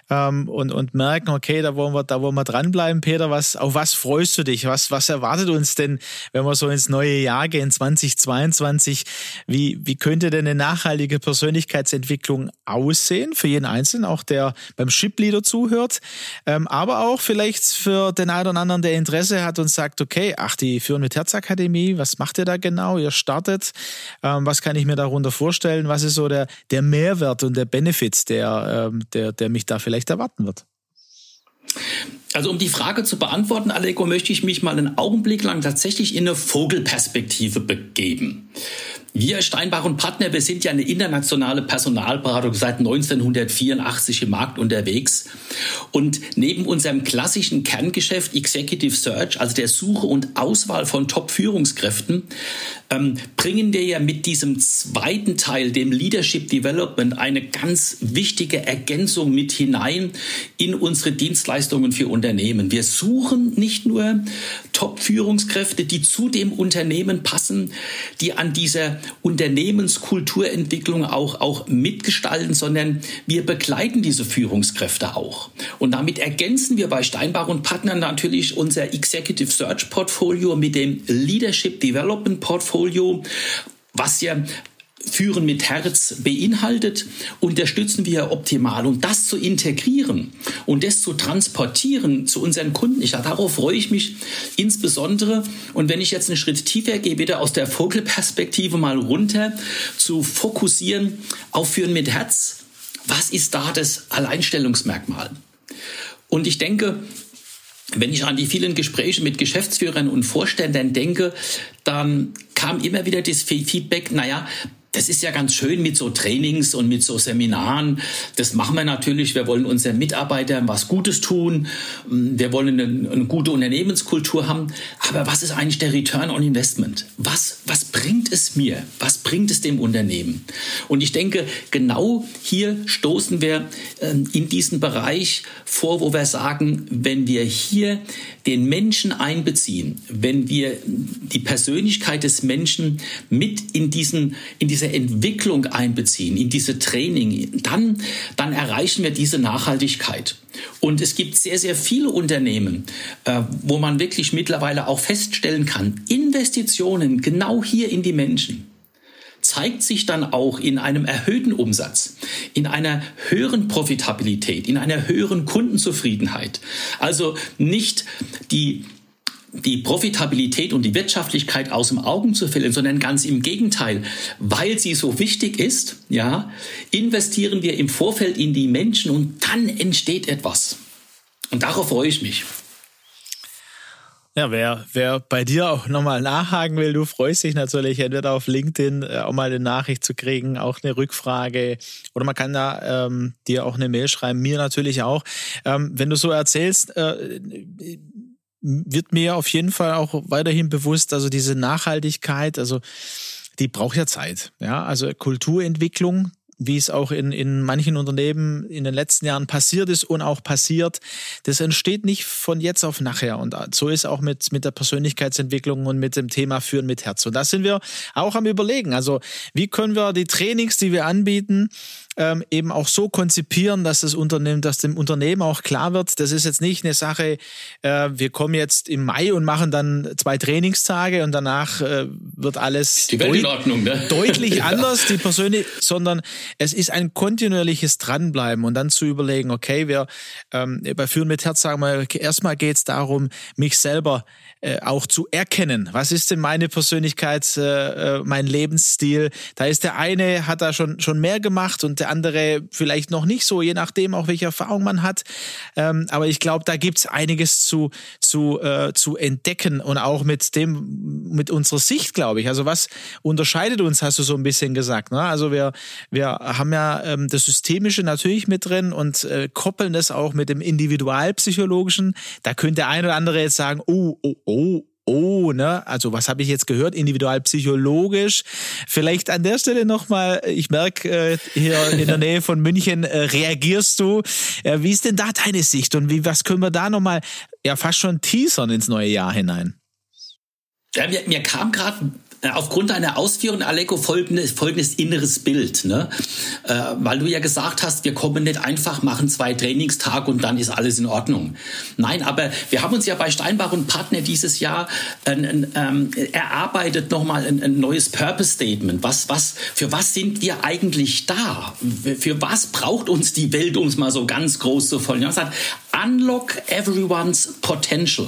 ähm, 0.10 0.50
und, 0.50 0.72
und 0.72 0.94
merken, 0.94 1.30
okay, 1.30 1.62
da 1.62 1.76
wollen 1.76 1.94
wir, 1.94 2.04
da 2.04 2.22
wollen 2.22 2.36
wir 2.36 2.44
dranbleiben. 2.44 3.02
Peter, 3.02 3.30
was, 3.30 3.56
auf 3.56 3.74
was 3.74 3.94
freust 3.94 4.38
du 4.38 4.44
dich? 4.44 4.66
Was, 4.66 4.92
was 4.92 5.08
erwartet 5.10 5.50
uns 5.50 5.76
denn, 5.76 6.00
wenn 6.34 6.46
wir 6.46 6.56
so 6.56 6.68
ins 6.70 6.90
neue 6.90 7.20
Jahr 7.20 7.48
gehen, 7.48 7.72
2022? 7.72 9.04
Wie, 9.48 9.80
wie 9.82 9.96
könnte 9.96 10.30
denn 10.30 10.46
eine 10.46 10.56
nachhaltige 10.56 11.20
Persönlichkeitsentwicklung 11.20 12.52
aussehen 12.66 13.34
für 13.34 13.48
jeden 13.48 13.66
Einzelnen, 13.66 14.06
auch 14.06 14.24
der 14.24 14.54
beim 14.76 14.90
Ship-Leader 14.90 15.42
zuhört, 15.42 16.00
ähm, 16.46 16.68
aber 16.68 17.08
auch 17.08 17.22
vielleicht 17.22 17.64
für 17.64 18.12
den 18.12 18.30
einen 18.30 18.50
oder 18.50 18.60
anderen, 18.60 18.82
der 18.82 18.94
Interesse 18.94 19.44
hat 19.44 19.60
und 19.60 19.70
sagt, 19.70 20.02
okay, 20.02 20.36
ach, 20.38 20.56
die 20.56 20.80
Führen 20.80 21.02
mit 21.02 21.13
Herzakademie, 21.16 21.98
was 21.98 22.20
macht 22.20 22.38
ihr 22.38 22.46
da 22.46 22.58
genau? 22.58 22.98
Ihr 22.98 23.12
startet, 23.12 23.72
ähm, 24.22 24.46
was 24.46 24.62
kann 24.62 24.76
ich 24.76 24.86
mir 24.86 24.96
darunter 24.96 25.32
vorstellen? 25.32 25.88
Was 25.88 26.04
ist 26.04 26.16
so 26.16 26.28
der, 26.28 26.48
der 26.72 26.82
Mehrwert 26.82 27.44
und 27.44 27.58
der 27.58 27.66
Benefit, 27.66 28.30
der, 28.30 28.90
ähm, 28.92 29.04
der, 29.14 29.32
der 29.32 29.50
mich 29.50 29.66
da 29.66 29.80
vielleicht 29.80 30.10
erwarten 30.10 30.46
wird? 30.46 30.66
Also 32.34 32.50
um 32.50 32.58
die 32.58 32.70
Frage 32.70 33.04
zu 33.04 33.18
beantworten, 33.18 33.72
Aleko, 33.72 34.06
möchte 34.06 34.32
ich 34.32 34.44
mich 34.44 34.64
mal 34.64 34.78
einen 34.78 34.98
Augenblick 34.98 35.44
lang 35.44 35.62
tatsächlich 35.62 36.16
in 36.16 36.28
eine 36.28 36.36
Vogelperspektive 36.36 37.60
begeben. 37.60 38.43
Wir 39.16 39.44
Steinbach 39.44 39.86
und 39.86 39.98
Partner, 39.98 40.34
wir 40.34 40.42
sind 40.42 40.64
ja 40.64 40.72
eine 40.72 40.82
internationale 40.82 41.62
Personalberatung 41.62 42.56
seit 42.56 42.80
1984 42.80 44.24
im 44.24 44.32
Markt 44.32 44.58
unterwegs. 44.58 45.30
Und 45.92 46.20
neben 46.36 46.66
unserem 46.66 47.04
klassischen 47.04 47.64
Kerngeschäft 47.64 48.34
Executive 48.36 48.96
Search, 48.96 49.40
also 49.40 49.54
der 49.54 49.68
Suche 49.68 50.08
und 50.08 50.30
Auswahl 50.36 50.88
von 50.88 51.08
Top-Führungskräften, 51.08 52.24
ähm, 52.90 53.18
bringen 53.38 53.72
wir 53.72 53.84
ja 53.84 54.00
mit 54.00 54.26
diesem 54.26 54.60
zweiten 54.60 55.38
Teil, 55.38 55.72
dem 55.72 55.92
Leadership 55.92 56.50
Development, 56.50 57.18
eine 57.18 57.42
ganz 57.42 57.98
wichtige 58.02 58.66
Ergänzung 58.66 59.32
mit 59.32 59.52
hinein 59.52 60.12
in 60.58 60.74
unsere 60.74 61.12
Dienstleistungen 61.12 61.92
für 61.92 62.08
Unternehmen. 62.08 62.72
Wir 62.72 62.84
suchen 62.84 63.54
nicht 63.56 63.86
nur 63.86 64.24
Top-Führungskräfte, 64.74 65.86
die 65.86 66.02
zu 66.02 66.30
dem 66.30 66.52
Unternehmen 66.52 67.22
passen, 67.24 67.72
die 68.22 68.34
an 68.44 68.52
dieser 68.52 69.00
Unternehmenskulturentwicklung 69.22 71.06
auch, 71.06 71.40
auch 71.40 71.68
mitgestalten, 71.68 72.54
sondern 72.54 73.00
wir 73.26 73.46
begleiten 73.46 74.02
diese 74.02 74.26
Führungskräfte 74.26 75.16
auch. 75.16 75.50
Und 75.80 75.92
damit 75.92 76.20
ergänzen 76.20 76.76
wir 76.76 76.90
bei 76.90 77.04
Steinbach 77.04 77.48
und 77.48 77.64
Partnern 77.64 78.00
natürlich 78.00 78.58
unser 78.58 78.94
Executive 78.94 79.50
Search 79.50 79.90
Portfolio 79.90 80.58
mit 80.58 80.76
dem 80.76 81.02
Leadership 81.08 81.80
Development 81.80 82.42
Portfolio, 82.42 83.24
was 83.94 84.20
ja 84.20 84.36
Führen 85.10 85.46
mit 85.46 85.70
Herz 85.70 86.16
beinhaltet, 86.20 87.06
unterstützen 87.40 88.06
wir 88.06 88.32
optimal. 88.32 88.86
Und 88.86 89.04
das 89.04 89.28
zu 89.28 89.38
integrieren 89.38 90.32
und 90.66 90.84
das 90.84 91.02
zu 91.02 91.14
transportieren 91.14 92.26
zu 92.26 92.42
unseren 92.42 92.74
Kunden, 92.74 93.02
ich, 93.02 93.12
darauf 93.12 93.56
freue 93.56 93.76
ich 93.76 93.92
mich 93.92 94.16
insbesondere. 94.56 95.44
Und 95.74 95.90
wenn 95.90 96.02
ich 96.02 96.12
jetzt 96.12 96.30
einen 96.30 96.38
Schritt 96.38 96.66
tiefer 96.66 97.00
gehe, 97.00 97.18
wieder 97.18 97.42
aus 97.42 97.54
der 97.54 97.68
Vogelperspektive 97.68 98.78
mal 98.78 98.98
runter, 98.98 99.54
zu 99.98 100.24
fokussieren 100.24 101.20
auf 101.52 101.74
Führen 101.74 101.94
mit 101.94 102.10
Herz, 102.10 102.64
was 103.06 103.30
ist 103.30 103.54
da 103.54 103.72
das 103.74 104.06
Alleinstellungsmerkmal? 104.10 105.32
Und 106.30 106.48
ich 106.48 106.58
denke, 106.58 107.00
wenn 107.96 108.12
ich 108.12 108.24
an 108.26 108.38
die 108.38 108.48
vielen 108.48 108.74
Gespräche 108.74 109.22
mit 109.22 109.38
Geschäftsführern 109.38 110.10
und 110.10 110.24
Vorständern 110.24 110.94
denke, 110.94 111.34
dann 111.84 112.34
kam 112.56 112.80
immer 112.80 113.06
wieder 113.06 113.22
das 113.22 113.44
Feedback, 113.44 114.12
naja, 114.12 114.48
das 114.94 115.10
ist 115.10 115.24
ja 115.24 115.32
ganz 115.32 115.54
schön 115.54 115.82
mit 115.82 115.98
so 115.98 116.12
Trainings 116.12 116.74
und 116.76 116.88
mit 116.88 117.04
so 117.04 117.18
Seminaren. 117.18 118.00
Das 118.36 118.54
machen 118.54 118.76
wir 118.76 118.86
natürlich. 118.86 119.36
Wir 119.36 119.48
wollen 119.48 119.66
unseren 119.66 119.98
Mitarbeitern 119.98 120.68
was 120.68 120.88
Gutes 120.88 121.20
tun. 121.20 121.68
Wir 122.08 122.54
wollen 122.54 122.80
eine, 122.80 123.12
eine, 123.12 123.26
gute 123.26 123.52
Unternehmenskultur 123.52 124.48
haben. 124.48 124.68
Aber 125.10 125.26
was 125.26 125.42
ist 125.42 125.52
eigentlich 125.52 125.80
der 125.80 125.94
Return 125.94 126.30
on 126.30 126.44
Investment? 126.44 127.08
Was, 127.18 127.58
was 127.66 127.86
bringt 127.86 128.32
es 128.32 128.56
mir? 128.56 128.84
Was 129.00 129.18
bringt 129.34 129.50
es 129.50 129.62
dem 129.62 129.80
Unternehmen? 129.80 130.46
Und 130.90 131.02
ich 131.02 131.12
denke, 131.12 131.48
genau 131.72 132.24
hier 132.44 132.78
stoßen 132.86 133.42
wir 133.42 133.68
ähm, 134.00 134.30
in 134.32 134.48
diesen 134.48 134.80
Bereich 134.80 135.42
vor, 135.66 136.02
wo 136.02 136.14
wir 136.14 136.28
sagen, 136.28 136.86
wenn 136.92 137.26
wir 137.26 137.44
hier 137.44 138.00
den 138.46 138.66
Menschen 138.66 139.12
einbeziehen, 139.12 140.00
wenn 140.08 140.50
wir 140.50 140.78
die 140.86 141.40
Persönlichkeit 141.40 142.24
des 142.24 142.44
Menschen 142.44 143.00
mit 143.32 143.72
in 143.74 143.90
diesen, 143.90 144.36
in 144.60 144.68
diese 144.68 144.94
Entwicklung 144.94 145.66
einbeziehen, 145.66 146.38
in 146.38 146.52
diese 146.52 146.78
Training, 146.78 147.64
dann, 147.64 148.04
dann 148.36 148.54
erreichen 148.54 149.02
wir 149.02 149.10
diese 149.10 149.40
Nachhaltigkeit. 149.40 150.36
Und 150.80 151.02
es 151.02 151.16
gibt 151.16 151.40
sehr, 151.40 151.58
sehr 151.58 151.76
viele 151.76 152.12
Unternehmen, 152.12 152.84
äh, 153.24 153.42
wo 153.64 153.80
man 153.80 154.00
wirklich 154.00 154.32
mittlerweile 154.32 154.86
auch 154.86 155.00
feststellen 155.00 155.66
kann, 155.66 156.02
Investitionen 156.08 157.22
genau 157.22 157.64
hier 157.64 157.90
in 157.90 158.04
die 158.04 158.14
Menschen 158.14 158.68
zeigt 159.44 159.84
sich 159.84 160.06
dann 160.06 160.24
auch 160.24 160.60
in 160.60 160.78
einem 160.78 161.06
erhöhten 161.06 161.54
Umsatz, 161.54 162.16
in 162.54 162.66
einer 162.66 163.04
höheren 163.30 163.68
Profitabilität, 163.68 164.68
in 164.68 164.78
einer 164.78 165.08
höheren 165.08 165.46
Kundenzufriedenheit. 165.46 166.60
Also 167.00 167.38
nicht 167.58 168.06
die 168.52 168.86
die 169.54 169.78
Profitabilität 169.78 170.74
und 170.74 170.82
die 170.82 170.96
Wirtschaftlichkeit 170.96 171.72
aus 171.72 171.90
dem 171.90 172.00
Augen 172.00 172.34
zu 172.34 172.48
verlieren, 172.48 172.74
sondern 172.74 172.98
ganz 172.98 173.24
im 173.24 173.44
Gegenteil, 173.44 174.02
weil 174.40 174.80
sie 174.80 174.96
so 174.96 175.20
wichtig 175.20 175.60
ist, 175.60 175.98
ja, 176.10 176.52
investieren 176.90 177.62
wir 177.62 177.78
im 177.78 177.88
Vorfeld 177.88 178.40
in 178.40 178.56
die 178.56 178.68
Menschen 178.68 179.12
und 179.12 179.48
dann 179.48 179.70
entsteht 179.70 180.28
etwas. 180.28 180.78
Und 181.52 181.62
darauf 181.62 181.90
freue 181.90 182.08
ich 182.08 182.24
mich. 182.24 182.44
Ja, 184.36 184.50
wer, 184.50 184.84
wer 184.92 185.20
bei 185.20 185.44
dir 185.44 185.70
auch 185.70 185.88
nochmal 185.88 186.20
nachhaken 186.20 186.76
will, 186.78 186.92
du 186.92 187.06
freust 187.06 187.44
dich 187.44 187.54
natürlich 187.54 188.00
entweder 188.00 188.32
auf 188.32 188.48
LinkedIn 188.48 189.04
äh, 189.04 189.20
auch 189.20 189.32
mal 189.32 189.44
eine 189.44 189.60
Nachricht 189.60 190.04
zu 190.04 190.16
kriegen, 190.16 190.58
auch 190.58 190.80
eine 190.82 190.98
Rückfrage 190.98 191.78
oder 192.16 192.26
man 192.26 192.34
kann 192.34 192.52
da 192.52 193.06
ähm, 193.06 193.36
dir 193.48 193.64
auch 193.64 193.76
eine 193.76 193.90
Mail 193.90 194.08
schreiben, 194.08 194.40
mir 194.40 194.58
natürlich 194.58 195.04
auch. 195.04 195.24
Ähm, 195.66 195.92
wenn 195.94 196.10
du 196.10 196.16
so 196.16 196.32
erzählst, 196.32 196.98
äh, 196.98 197.40
wird 198.62 199.12
mir 199.12 199.36
auf 199.36 199.48
jeden 199.50 199.72
Fall 199.72 199.94
auch 199.94 200.24
weiterhin 200.28 200.68
bewusst, 200.70 201.14
also 201.14 201.30
diese 201.30 201.54
Nachhaltigkeit, 201.54 202.58
also 202.58 202.80
die 203.60 203.68
braucht 203.68 203.98
ja 203.98 204.08
Zeit. 204.08 204.52
Ja, 204.60 204.84
also 204.84 205.14
Kulturentwicklung, 205.14 206.32
wie 206.58 206.78
es 206.78 206.90
auch 206.90 207.12
in, 207.12 207.32
in 207.32 207.62
manchen 207.62 207.98
Unternehmen 207.98 208.66
in 208.66 208.84
den 208.84 208.94
letzten 208.94 209.26
Jahren 209.26 209.48
passiert 209.48 209.90
ist 209.90 210.04
und 210.04 210.22
auch 210.22 210.44
passiert, 210.44 211.00
das 211.44 211.60
entsteht 211.60 212.06
nicht 212.06 212.26
von 212.26 212.62
jetzt 212.62 212.84
auf 212.84 213.02
nachher. 213.02 213.40
Und 213.40 213.56
so 213.74 213.90
ist 213.90 214.06
auch 214.06 214.22
mit, 214.22 214.52
mit 214.52 214.66
der 214.66 214.72
Persönlichkeitsentwicklung 214.72 215.86
und 215.86 216.00
mit 216.00 216.16
dem 216.16 216.30
Thema 216.30 216.62
Führen 216.62 216.86
mit 216.86 217.06
Herz. 217.06 217.26
Und 217.26 217.36
da 217.36 217.44
sind 217.44 217.64
wir 217.64 217.80
auch 218.14 218.36
am 218.36 218.46
Überlegen. 218.46 218.94
Also, 218.94 219.20
wie 219.54 219.68
können 219.68 219.96
wir 219.96 220.14
die 220.14 220.26
Trainings, 220.26 220.78
die 220.78 220.92
wir 220.92 221.06
anbieten, 221.06 221.70
ähm, 222.18 222.44
eben 222.52 222.72
auch 222.72 222.88
so 222.88 223.10
konzipieren, 223.10 223.84
dass 223.84 224.02
das 224.02 224.14
Unternehmen, 224.14 224.62
dass 224.62 224.78
dem 224.78 224.98
Unternehmen 224.98 225.42
auch 225.42 225.64
klar 225.64 225.94
wird, 225.94 226.20
das 226.20 226.32
ist 226.32 226.46
jetzt 226.46 226.62
nicht 226.62 226.84
eine 226.84 226.94
Sache, 226.94 227.38
äh, 227.82 228.10
wir 228.12 228.30
kommen 228.30 228.54
jetzt 228.54 228.90
im 228.90 229.04
Mai 229.06 229.34
und 229.34 229.44
machen 229.44 229.72
dann 229.72 230.14
zwei 230.18 230.38
Trainingstage 230.38 231.24
und 231.24 231.32
danach 231.32 231.82
äh, 231.82 232.08
wird 232.10 232.58
alles 232.58 233.08
die 233.08 233.20
Welt 233.20 233.36
in 233.36 233.46
Ordnung, 233.46 233.84
ne? 233.84 234.06
deutlich 234.10 234.64
anders, 234.64 235.06
die 235.08 235.18
persönlich, 235.18 235.66
sondern 235.80 236.22
es 236.58 236.74
ist 236.74 236.92
ein 236.92 237.14
kontinuierliches 237.14 237.98
Dranbleiben 237.98 238.64
und 238.66 238.74
dann 238.74 238.90
zu 238.90 239.06
überlegen, 239.06 239.52
okay, 239.52 239.88
wir 239.88 240.08
ähm, 240.52 240.84
bei 240.96 241.08
Führen 241.08 241.28
mit 241.28 241.46
Herz 241.46 241.62
sagen 241.62 241.82
wir, 241.82 242.06
erstmal 242.16 242.56
geht 242.56 242.78
es 242.78 242.84
darum, 242.84 243.30
mich 243.56 243.78
selber 243.78 244.26
äh, 244.64 244.80
auch 244.80 245.06
zu 245.06 245.28
erkennen. 245.30 245.90
Was 245.92 246.14
ist 246.14 246.32
denn 246.32 246.40
meine 246.40 246.70
Persönlichkeit, 246.70 247.58
äh, 247.58 248.20
äh, 248.20 248.22
mein 248.24 248.48
Lebensstil? 248.48 249.30
Da 249.56 249.66
ist 249.66 249.84
der 249.84 249.98
eine, 249.98 250.48
hat 250.48 250.62
da 250.62 250.72
schon, 250.72 251.02
schon 251.02 251.20
mehr 251.20 251.42
gemacht 251.42 251.84
und 251.84 252.00
der 252.00 252.10
andere 252.10 252.62
vielleicht 252.72 253.12
noch 253.12 253.26
nicht 253.26 253.46
so, 253.46 253.62
je 253.62 253.74
nachdem 253.74 254.14
auch 254.14 254.28
welche 254.28 254.46
Erfahrung 254.46 254.84
man 254.84 255.02
hat. 255.02 255.24
Ähm, 255.76 256.08
aber 256.12 256.28
ich 256.28 256.40
glaube, 256.40 256.64
da 256.64 256.78
gibt's 256.78 257.06
einiges 257.06 257.66
zu, 257.66 257.92
zu, 258.22 258.62
äh, 258.62 258.94
zu 258.94 259.18
entdecken 259.18 259.82
und 259.82 259.98
auch 259.98 260.24
mit 260.24 260.56
dem, 260.56 261.28
mit 261.30 261.52
unserer 261.52 261.80
Sicht, 261.80 262.14
glaube 262.14 262.40
ich. 262.40 262.48
Also 262.48 262.64
was 262.64 262.88
unterscheidet 263.22 263.82
uns, 263.82 264.02
hast 264.02 264.18
du 264.18 264.24
so 264.24 264.36
ein 264.36 264.44
bisschen 264.44 264.74
gesagt. 264.74 265.12
Ne? 265.12 265.20
Also 265.20 265.52
wir, 265.52 265.74
wir 266.10 266.28
haben 266.30 266.72
ja 266.72 267.04
ähm, 267.04 267.28
das 267.28 267.44
Systemische 267.44 268.04
natürlich 268.04 268.48
mit 268.48 268.64
drin 268.64 268.94
und 268.94 269.26
äh, 269.26 269.50
koppeln 269.54 269.92
das 269.92 270.10
auch 270.10 270.34
mit 270.34 270.48
dem 270.48 270.62
Individualpsychologischen. 270.62 272.16
Da 272.44 272.54
könnte 272.54 272.76
der 272.76 272.88
eine 272.88 273.10
oder 273.10 273.18
andere 273.18 273.42
jetzt 273.42 273.58
sagen, 273.58 273.82
oh, 273.88 274.18
oh, 274.22 274.36
oh, 274.46 274.53
oh, 275.06 275.52
ne, 275.52 275.86
also 275.86 276.14
was 276.14 276.30
habe 276.30 276.42
ich 276.42 276.48
jetzt 276.48 276.68
gehört, 276.68 276.96
individualpsychologisch. 276.96 278.44
Vielleicht 278.88 279.30
an 279.30 279.44
der 279.44 279.58
Stelle 279.58 279.86
nochmal, 279.86 280.42
ich 280.48 280.70
merke, 280.70 281.10
äh, 281.10 281.38
hier 281.54 281.90
in 281.92 282.08
der 282.08 282.18
Nähe 282.18 282.42
von 282.42 282.60
München 282.60 283.04
äh, 283.04 283.18
reagierst 283.18 284.00
du. 284.00 284.22
Äh, 284.64 284.80
wie 284.82 284.92
ist 284.92 285.06
denn 285.06 285.16
da 285.16 285.32
deine 285.32 285.64
Sicht 285.64 285.96
und 285.96 286.10
wie, 286.10 286.26
was 286.26 286.44
können 286.44 286.62
wir 286.62 286.72
da 286.72 286.90
nochmal, 286.90 287.22
ja, 287.66 287.76
fast 287.76 288.00
schon 288.00 288.22
teasern 288.22 288.70
ins 288.70 288.88
neue 288.88 289.10
Jahr 289.10 289.34
hinein? 289.34 289.76
Ja, 290.96 291.08
mir, 291.08 291.22
mir 291.26 291.42
kam 291.42 291.72
gerade 291.72 292.12
aufgrund 292.52 292.90
deiner 292.90 293.18
Ausführung, 293.18 293.62
Aleko, 293.62 293.98
folgendes, 293.98 294.52
folgendes 294.52 294.96
inneres 294.96 295.40
Bild, 295.40 295.86
ne? 295.86 296.10
Äh, 296.64 296.74
weil 297.00 297.20
du 297.20 297.26
ja 297.26 297.40
gesagt 297.40 297.84
hast, 297.84 298.04
wir 298.04 298.14
kommen 298.14 298.44
nicht 298.44 298.60
einfach, 298.60 299.02
machen 299.02 299.30
zwei 299.30 299.54
Trainingstage 299.54 300.30
und 300.30 300.44
dann 300.44 300.58
ist 300.58 300.70
alles 300.70 301.00
in 301.00 301.06
Ordnung. 301.06 301.56
Nein, 301.98 302.22
aber 302.22 302.52
wir 302.70 302.82
haben 302.82 302.94
uns 302.94 303.06
ja 303.06 303.16
bei 303.16 303.32
Steinbach 303.32 303.72
und 303.72 303.88
Partner 303.88 304.22
dieses 304.22 304.60
Jahr 304.60 304.88
ein, 305.26 305.46
ein, 305.46 305.72
ähm, 305.76 306.12
erarbeitet 306.34 307.12
nochmal 307.12 307.46
ein, 307.46 307.64
ein 307.64 307.80
neues 307.80 308.10
Purpose 308.10 308.52
Statement. 308.52 309.04
Was, 309.04 309.30
was, 309.30 309.56
für 309.74 309.92
was 309.92 310.14
sind 310.14 310.42
wir 310.42 310.64
eigentlich 310.64 311.26
da? 311.26 311.74
Für 312.20 312.42
was 312.42 312.68
braucht 312.68 313.10
uns 313.10 313.34
die 313.34 313.54
Welt, 313.54 313.78
um 313.78 313.88
es 313.88 313.98
mal 313.98 314.12
so 314.12 314.26
ganz 314.26 314.60
groß 314.60 314.90
zu 314.90 315.00
folgen? 315.00 315.30
Unlock 315.94 316.62
everyone's 316.68 317.54
potential. 317.62 318.28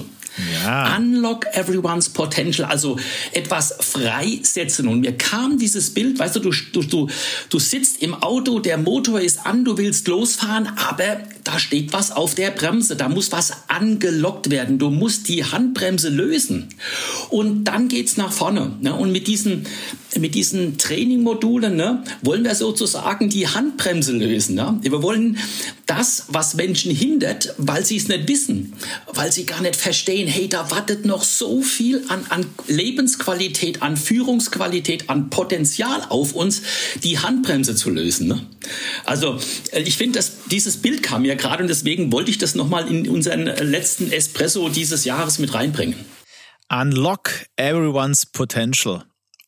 Ja. 0.63 0.97
Unlock 0.97 1.45
everyone's 1.53 2.09
potential, 2.09 2.65
also 2.65 2.97
etwas 3.31 3.73
freisetzen. 3.79 4.87
Und 4.87 5.01
mir 5.01 5.17
kam 5.17 5.57
dieses 5.57 5.93
Bild, 5.93 6.19
weißt 6.19 6.35
du, 6.35 6.39
du, 6.39 6.51
du, 6.83 7.07
du, 7.49 7.59
sitzt 7.59 8.01
im 8.01 8.13
Auto, 8.13 8.59
der 8.59 8.77
Motor 8.77 9.21
ist 9.21 9.45
an, 9.45 9.63
du 9.63 9.77
willst 9.77 10.07
losfahren, 10.07 10.67
aber 10.75 11.21
da 11.43 11.57
steht 11.59 11.93
was 11.93 12.11
auf 12.11 12.35
der 12.35 12.51
Bremse, 12.51 12.95
da 12.95 13.07
muss 13.07 13.31
was 13.31 13.53
angelockt 13.67 14.49
werden, 14.49 14.77
du 14.77 14.89
musst 14.89 15.29
die 15.29 15.45
Handbremse 15.45 16.09
lösen. 16.09 16.69
Und 17.29 17.65
dann 17.65 17.87
geht's 17.87 18.17
nach 18.17 18.31
vorne. 18.31 18.73
Ne? 18.81 18.93
Und 18.93 19.11
mit 19.11 19.27
diesen, 19.27 19.65
mit 20.19 20.35
diesen 20.35 20.77
Trainingmodulen 20.77 21.75
ne, 21.75 22.03
wollen 22.21 22.43
wir 22.43 22.55
sozusagen 22.55 23.29
die 23.29 23.47
Handbremse 23.47 24.13
lösen. 24.13 24.55
Ne? 24.55 24.79
Wir 24.81 25.01
wollen 25.01 25.37
das, 25.85 26.25
was 26.29 26.55
Menschen 26.55 26.93
hindert, 26.93 27.53
weil 27.57 27.85
sie 27.85 27.97
es 27.97 28.07
nicht 28.07 28.27
wissen, 28.27 28.73
weil 29.13 29.31
sie 29.31 29.45
gar 29.45 29.61
nicht 29.61 29.75
verstehen, 29.75 30.27
hey, 30.27 30.47
da 30.47 30.71
wartet 30.71 31.05
noch 31.05 31.23
so 31.23 31.61
viel 31.61 32.03
an, 32.07 32.25
an 32.29 32.45
Lebensqualität, 32.67 33.81
an 33.81 33.97
Führungsqualität, 33.97 35.09
an 35.09 35.29
Potenzial 35.29 36.01
auf 36.09 36.33
uns, 36.33 36.61
die 37.03 37.19
Handbremse 37.19 37.75
zu 37.75 37.89
lösen. 37.89 38.27
Ne? 38.27 38.45
Also 39.05 39.39
äh, 39.71 39.81
ich 39.81 39.97
finde, 39.97 40.19
dieses 40.51 40.77
Bild 40.77 41.03
kam 41.03 41.23
mir 41.23 41.35
gerade 41.35 41.63
und 41.63 41.69
deswegen 41.69 42.11
wollte 42.11 42.31
ich 42.31 42.37
das 42.37 42.55
nochmal 42.55 42.87
in 42.87 43.09
unseren 43.09 43.45
letzten 43.45 44.11
Espresso 44.11 44.69
dieses 44.69 45.05
Jahres 45.05 45.39
mit 45.39 45.53
reinbringen. 45.53 45.95
Unlock 46.69 47.45
everyone's 47.57 48.25
potential. 48.25 49.03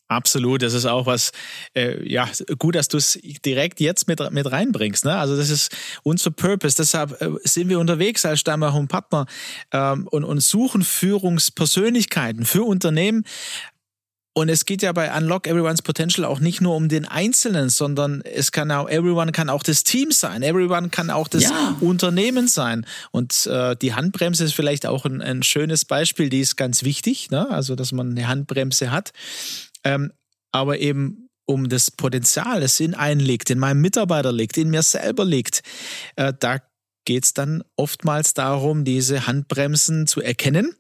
Absolut, 0.10 0.62
das 0.62 0.74
ist 0.74 0.86
auch 0.86 1.06
was, 1.06 1.32
äh, 1.76 2.08
ja, 2.10 2.30
gut, 2.58 2.76
dass 2.76 2.88
du 2.88 2.98
es 2.98 3.20
direkt 3.46 3.82
jetzt 3.82 4.08
mit, 4.08 4.20
mit 4.32 4.50
reinbringst. 4.50 5.04
Ne? 5.04 5.18
Also 5.18 5.36
das 5.36 5.50
ist 5.50 5.76
unser 6.04 6.32
Purpose. 6.32 6.78
Deshalb 6.78 7.22
äh, 7.22 7.32
sind 7.44 7.68
wir 7.68 7.80
unterwegs 7.80 8.26
als 8.26 8.40
Stammach 8.40 8.74
und 8.74 8.88
Partner 8.88 9.26
ähm, 9.74 10.08
und, 10.08 10.24
und 10.24 10.40
suchen 10.40 10.84
Führungspersönlichkeiten 10.84 12.46
für 12.46 12.64
Unternehmen. 12.64 13.26
Und 14.38 14.50
es 14.50 14.66
geht 14.66 14.84
ja 14.84 14.92
bei 14.92 15.12
Unlock 15.18 15.48
Everyone's 15.48 15.82
Potential 15.82 16.24
auch 16.24 16.40
nicht 16.40 16.62
nur 16.62 16.76
um 16.76 16.90
den 16.90 17.06
Einzelnen, 17.06 17.70
sondern 17.70 18.22
es 18.22 18.52
kann 18.52 18.70
auch, 18.70 18.88
everyone 18.88 19.32
kann 19.32 19.50
auch 19.50 19.64
das 19.64 19.84
Team 19.84 20.12
sein, 20.12 20.44
everyone 20.44 20.90
kann 20.90 21.10
auch 21.10 21.28
das 21.28 21.46
ja. 21.46 21.76
Unternehmen 21.80 22.48
sein. 22.48 22.86
Und 23.10 23.48
äh, 23.48 23.76
die 23.76 23.96
Handbremse 23.96 24.44
ist 24.44 24.54
vielleicht 24.54 24.86
auch 24.86 25.06
ein, 25.06 25.24
ein 25.24 25.42
schönes 25.42 25.86
Beispiel, 25.86 26.30
die 26.30 26.42
ist 26.42 26.56
ganz 26.56 26.84
wichtig, 26.84 27.32
ne? 27.32 27.50
also 27.50 27.74
dass 27.74 27.92
man 27.92 28.12
eine 28.12 28.28
Handbremse 28.28 28.92
hat. 28.92 29.12
Ähm, 29.84 30.12
aber 30.52 30.80
eben 30.80 31.30
um 31.46 31.70
das 31.70 31.92
Potenzial, 31.92 32.62
das 32.62 32.80
in 32.80 32.94
einen 32.94 33.22
liegt, 33.22 33.50
in 33.50 33.60
meinem 33.60 33.82
Mitarbeiter 33.82 34.32
liegt, 34.32 34.58
in 34.58 34.70
mir 34.70 34.84
selber 34.84 35.24
liegt, 35.24 35.64
äh, 36.16 36.34
da 36.38 36.60
geht 37.06 37.24
es 37.24 37.34
dann 37.34 37.64
oftmals 37.78 38.34
darum, 38.34 38.84
diese 38.84 39.28
Handbremsen 39.28 40.08
zu 40.08 40.22
erkennen 40.22 40.76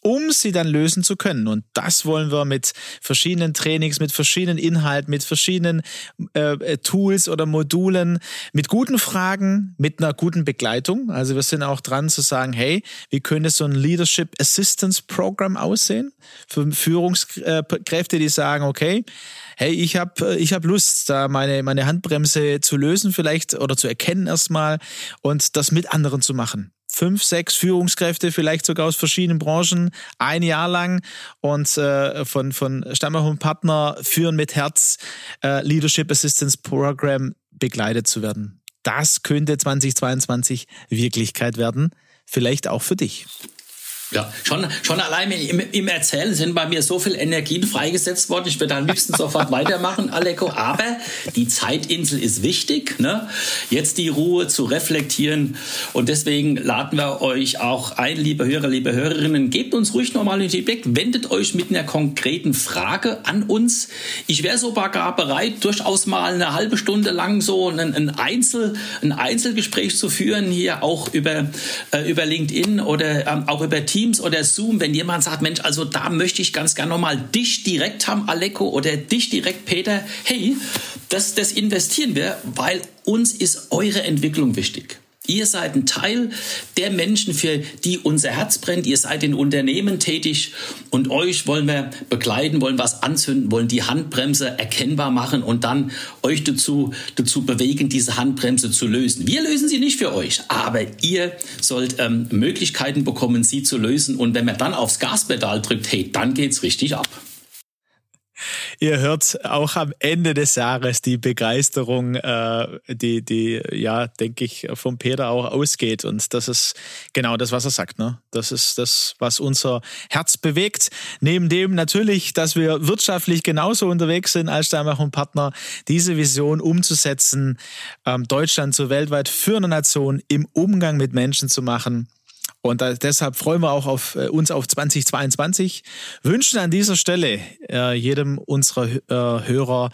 um 0.00 0.30
sie 0.30 0.52
dann 0.52 0.66
lösen 0.66 1.02
zu 1.02 1.16
können. 1.16 1.48
Und 1.48 1.64
das 1.74 2.04
wollen 2.04 2.30
wir 2.30 2.44
mit 2.44 2.72
verschiedenen 3.00 3.54
Trainings, 3.54 4.00
mit 4.00 4.12
verschiedenen 4.12 4.58
Inhalten, 4.58 5.10
mit 5.10 5.24
verschiedenen 5.24 5.82
äh, 6.34 6.52
äh, 6.52 6.78
Tools 6.78 7.28
oder 7.28 7.46
Modulen, 7.46 8.18
mit 8.52 8.68
guten 8.68 8.98
Fragen, 8.98 9.74
mit 9.78 10.00
einer 10.00 10.14
guten 10.14 10.44
Begleitung. 10.44 11.10
Also 11.10 11.34
wir 11.34 11.42
sind 11.42 11.62
auch 11.62 11.80
dran 11.80 12.08
zu 12.08 12.20
sagen, 12.20 12.52
hey, 12.52 12.82
wie 13.10 13.20
könnte 13.20 13.50
so 13.50 13.64
ein 13.64 13.72
Leadership 13.72 14.34
Assistance 14.40 15.02
Program 15.06 15.56
aussehen 15.56 16.12
für 16.46 16.70
Führungskräfte, 16.70 18.18
die 18.18 18.28
sagen, 18.28 18.64
okay, 18.64 19.04
hey, 19.56 19.72
ich 19.72 19.96
habe 19.96 20.36
ich 20.36 20.52
hab 20.52 20.64
Lust, 20.64 21.10
da 21.10 21.28
meine, 21.28 21.62
meine 21.62 21.86
Handbremse 21.86 22.60
zu 22.60 22.76
lösen 22.76 23.12
vielleicht 23.12 23.54
oder 23.54 23.76
zu 23.76 23.88
erkennen 23.88 24.26
erstmal 24.26 24.78
und 25.22 25.56
das 25.56 25.72
mit 25.72 25.92
anderen 25.92 26.22
zu 26.22 26.34
machen 26.34 26.72
fünf, 26.90 27.22
sechs 27.22 27.54
Führungskräfte, 27.54 28.32
vielleicht 28.32 28.66
sogar 28.66 28.86
aus 28.86 28.96
verschiedenen 28.96 29.38
Branchen, 29.38 29.90
ein 30.18 30.42
Jahr 30.42 30.68
lang 30.68 31.02
und 31.40 31.76
äh, 31.76 32.24
von, 32.24 32.52
von 32.52 32.84
Stammach 32.92 33.24
und 33.24 33.38
Partner 33.38 33.96
führen 34.02 34.36
mit 34.36 34.56
Herz 34.56 34.98
äh, 35.42 35.62
Leadership 35.62 36.10
Assistance 36.10 36.58
Program 36.58 37.34
begleitet 37.50 38.06
zu 38.06 38.22
werden. 38.22 38.60
Das 38.82 39.22
könnte 39.22 39.58
2022 39.58 40.66
Wirklichkeit 40.88 41.56
werden, 41.56 41.90
vielleicht 42.24 42.68
auch 42.68 42.82
für 42.82 42.96
dich. 42.96 43.26
Ja, 44.10 44.32
schon, 44.42 44.66
schon 44.82 45.00
allein 45.00 45.30
im, 45.30 45.60
im 45.60 45.86
Erzählen 45.86 46.32
sind 46.32 46.54
bei 46.54 46.66
mir 46.66 46.82
so 46.82 46.98
viel 46.98 47.14
Energien 47.14 47.64
freigesetzt 47.64 48.30
worden. 48.30 48.48
Ich 48.48 48.58
würde 48.58 48.74
am 48.74 48.86
liebsten 48.86 49.14
sofort 49.14 49.50
weitermachen, 49.50 50.08
Aleko. 50.08 50.48
Aber 50.48 50.96
die 51.36 51.46
Zeitinsel 51.46 52.18
ist 52.22 52.42
wichtig, 52.42 52.98
ne? 53.00 53.28
Jetzt 53.68 53.98
die 53.98 54.08
Ruhe 54.08 54.48
zu 54.48 54.64
reflektieren. 54.64 55.58
Und 55.92 56.08
deswegen 56.08 56.56
laden 56.56 56.96
wir 56.96 57.20
euch 57.20 57.60
auch 57.60 57.98
ein, 57.98 58.16
liebe 58.16 58.46
Hörer, 58.46 58.68
liebe 58.68 58.92
Hörerinnen, 58.92 59.50
gebt 59.50 59.74
uns 59.74 59.92
ruhig 59.92 60.14
nochmal 60.14 60.40
ein 60.40 60.48
Feedback. 60.48 60.84
Wendet 60.86 61.30
euch 61.30 61.54
mit 61.54 61.68
einer 61.68 61.84
konkreten 61.84 62.54
Frage 62.54 63.18
an 63.24 63.42
uns. 63.42 63.88
Ich 64.26 64.42
wäre 64.42 64.56
sogar 64.56 64.90
gar 64.90 65.16
bereit, 65.16 65.62
durchaus 65.64 66.06
mal 66.06 66.32
eine 66.32 66.54
halbe 66.54 66.78
Stunde 66.78 67.10
lang 67.10 67.42
so 67.42 67.68
ein, 67.68 67.78
ein 67.78 68.08
Einzel, 68.08 68.72
ein 69.02 69.12
Einzelgespräch 69.12 69.98
zu 69.98 70.08
führen, 70.08 70.50
hier 70.50 70.82
auch 70.82 71.12
über, 71.12 71.50
äh, 71.90 72.10
über 72.10 72.24
LinkedIn 72.24 72.80
oder 72.80 73.26
ähm, 73.26 73.44
auch 73.48 73.60
über 73.60 73.84
Teams 73.84 73.97
Teams 73.98 74.20
oder 74.20 74.44
Zoom, 74.44 74.78
wenn 74.78 74.94
jemand 74.94 75.24
sagt, 75.24 75.42
Mensch, 75.42 75.58
also 75.58 75.84
da 75.84 76.08
möchte 76.08 76.40
ich 76.40 76.52
ganz 76.52 76.76
gerne 76.76 76.90
nochmal 76.90 77.16
dich 77.16 77.64
direkt 77.64 78.06
haben, 78.06 78.28
Aleko, 78.28 78.68
oder 78.68 78.96
dich 78.96 79.28
direkt, 79.28 79.66
Peter, 79.66 80.04
hey, 80.22 80.56
das, 81.08 81.34
das 81.34 81.50
investieren 81.50 82.14
wir, 82.14 82.38
weil 82.44 82.80
uns 83.04 83.32
ist 83.32 83.72
eure 83.72 84.04
Entwicklung 84.04 84.54
wichtig. 84.54 85.00
Ihr 85.30 85.44
seid 85.44 85.74
ein 85.74 85.84
Teil 85.84 86.30
der 86.78 86.90
Menschen, 86.90 87.34
für 87.34 87.58
die 87.84 87.98
unser 87.98 88.30
Herz 88.30 88.56
brennt. 88.56 88.86
Ihr 88.86 88.96
seid 88.96 89.22
in 89.22 89.34
Unternehmen 89.34 90.00
tätig 90.00 90.54
und 90.88 91.10
euch 91.10 91.46
wollen 91.46 91.66
wir 91.66 91.90
begleiten, 92.08 92.62
wollen 92.62 92.78
was 92.78 93.02
anzünden, 93.02 93.52
wollen 93.52 93.68
die 93.68 93.82
Handbremse 93.82 94.58
erkennbar 94.58 95.10
machen 95.10 95.42
und 95.42 95.64
dann 95.64 95.90
euch 96.22 96.44
dazu, 96.44 96.94
dazu 97.16 97.44
bewegen, 97.44 97.90
diese 97.90 98.16
Handbremse 98.16 98.70
zu 98.70 98.86
lösen. 98.86 99.26
Wir 99.26 99.42
lösen 99.42 99.68
sie 99.68 99.78
nicht 99.78 99.98
für 99.98 100.14
euch, 100.14 100.40
aber 100.48 100.80
ihr 101.02 101.32
sollt 101.60 101.96
ähm, 101.98 102.28
Möglichkeiten 102.30 103.04
bekommen, 103.04 103.44
sie 103.44 103.62
zu 103.62 103.76
lösen. 103.76 104.16
Und 104.16 104.32
wenn 104.32 104.46
man 104.46 104.56
dann 104.56 104.72
aufs 104.72 104.98
Gaspedal 104.98 105.60
drückt, 105.60 105.92
hey, 105.92 106.10
dann 106.10 106.32
geht's 106.32 106.62
richtig 106.62 106.96
ab. 106.96 107.06
Ihr 108.80 109.00
hört 109.00 109.44
auch 109.44 109.74
am 109.74 109.92
Ende 109.98 110.34
des 110.34 110.54
Jahres 110.54 111.02
die 111.02 111.18
Begeisterung, 111.18 112.14
äh, 112.14 112.78
die, 112.86 113.22
die, 113.22 113.60
ja, 113.72 114.06
denke 114.06 114.44
ich, 114.44 114.68
vom 114.74 114.98
Peter 114.98 115.30
auch 115.30 115.46
ausgeht. 115.46 116.04
Und 116.04 116.32
das 116.32 116.46
ist 116.46 116.74
genau 117.12 117.36
das, 117.36 117.50
was 117.50 117.64
er 117.64 117.72
sagt. 117.72 117.98
Ne? 117.98 118.18
Das 118.30 118.52
ist 118.52 118.78
das, 118.78 119.16
was 119.18 119.40
unser 119.40 119.80
Herz 120.10 120.36
bewegt. 120.36 120.90
Neben 121.20 121.48
dem 121.48 121.74
natürlich, 121.74 122.34
dass 122.34 122.54
wir 122.54 122.86
wirtschaftlich 122.86 123.42
genauso 123.42 123.88
unterwegs 123.88 124.32
sind 124.34 124.48
als 124.48 124.68
Steinbach 124.68 125.00
und 125.00 125.10
Partner, 125.10 125.52
diese 125.88 126.16
Vision 126.16 126.60
umzusetzen, 126.60 127.58
ähm, 128.06 128.28
Deutschland 128.28 128.76
zur 128.76 128.90
weltweit 128.90 129.28
führenden 129.28 129.70
Nation 129.70 130.22
im 130.28 130.46
Umgang 130.52 130.98
mit 130.98 131.12
Menschen 131.12 131.48
zu 131.48 131.62
machen 131.62 132.08
und 132.60 132.80
da, 132.80 132.94
deshalb 132.94 133.36
freuen 133.36 133.62
wir 133.62 133.72
auch 133.72 133.86
auf 133.86 134.14
äh, 134.16 134.28
uns 134.28 134.50
auf 134.50 134.66
2022. 134.66 135.82
Wünschen 136.22 136.58
an 136.58 136.70
dieser 136.70 136.96
Stelle 136.96 137.40
äh, 137.70 137.94
jedem 137.94 138.38
unserer 138.38 138.86
äh, 138.86 139.48
Hörer 139.48 139.90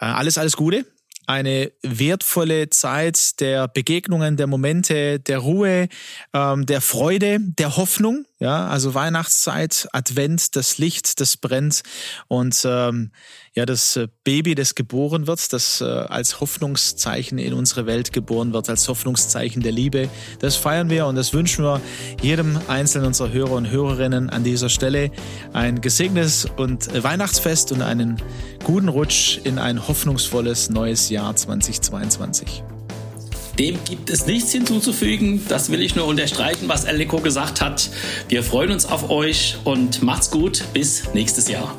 äh, 0.00 0.04
alles, 0.04 0.38
alles 0.38 0.56
Gute. 0.56 0.86
Eine 1.26 1.72
wertvolle 1.82 2.70
Zeit 2.70 3.38
der 3.40 3.68
Begegnungen, 3.68 4.38
der 4.38 4.46
Momente, 4.46 5.20
der 5.20 5.38
Ruhe, 5.38 5.88
ähm, 6.32 6.64
der 6.64 6.80
Freude, 6.80 7.38
der 7.40 7.76
Hoffnung. 7.76 8.24
Ja, 8.40 8.68
also 8.68 8.94
Weihnachtszeit, 8.94 9.88
Advent, 9.92 10.54
das 10.54 10.78
Licht, 10.78 11.20
das 11.20 11.36
brennt 11.36 11.82
und 12.28 12.62
ähm, 12.64 13.10
ja, 13.52 13.66
das 13.66 13.96
äh, 13.96 14.06
Baby, 14.22 14.54
das 14.54 14.76
geboren 14.76 15.26
wird, 15.26 15.52
das 15.52 15.80
äh, 15.80 15.84
als 15.84 16.40
Hoffnungszeichen 16.40 17.38
in 17.38 17.52
unsere 17.52 17.86
Welt 17.86 18.12
geboren 18.12 18.52
wird, 18.52 18.68
als 18.68 18.86
Hoffnungszeichen 18.86 19.60
der 19.60 19.72
Liebe. 19.72 20.08
Das 20.38 20.54
feiern 20.54 20.88
wir 20.88 21.06
und 21.06 21.16
das 21.16 21.32
wünschen 21.32 21.64
wir 21.64 21.80
jedem 22.22 22.60
einzelnen 22.68 23.08
unserer 23.08 23.32
Hörer 23.32 23.52
und 23.52 23.70
Hörerinnen 23.70 24.30
an 24.30 24.44
dieser 24.44 24.68
Stelle 24.68 25.10
ein 25.52 25.80
gesegnetes 25.80 26.46
und 26.56 26.94
äh, 26.94 27.02
Weihnachtsfest 27.02 27.72
und 27.72 27.82
einen 27.82 28.22
guten 28.62 28.88
Rutsch 28.88 29.40
in 29.42 29.58
ein 29.58 29.88
hoffnungsvolles 29.88 30.70
neues 30.70 31.10
Jahr 31.10 31.34
2022. 31.34 32.62
Dem 33.58 33.78
gibt 33.84 34.08
es 34.10 34.26
nichts 34.26 34.52
hinzuzufügen. 34.52 35.44
Das 35.48 35.70
will 35.70 35.82
ich 35.82 35.96
nur 35.96 36.06
unterstreichen, 36.06 36.68
was 36.68 36.84
Eleko 36.84 37.18
gesagt 37.18 37.60
hat. 37.60 37.90
Wir 38.28 38.42
freuen 38.42 38.70
uns 38.70 38.86
auf 38.86 39.10
euch 39.10 39.56
und 39.64 40.02
macht's 40.02 40.30
gut. 40.30 40.62
Bis 40.72 41.12
nächstes 41.12 41.48
Jahr. 41.48 41.74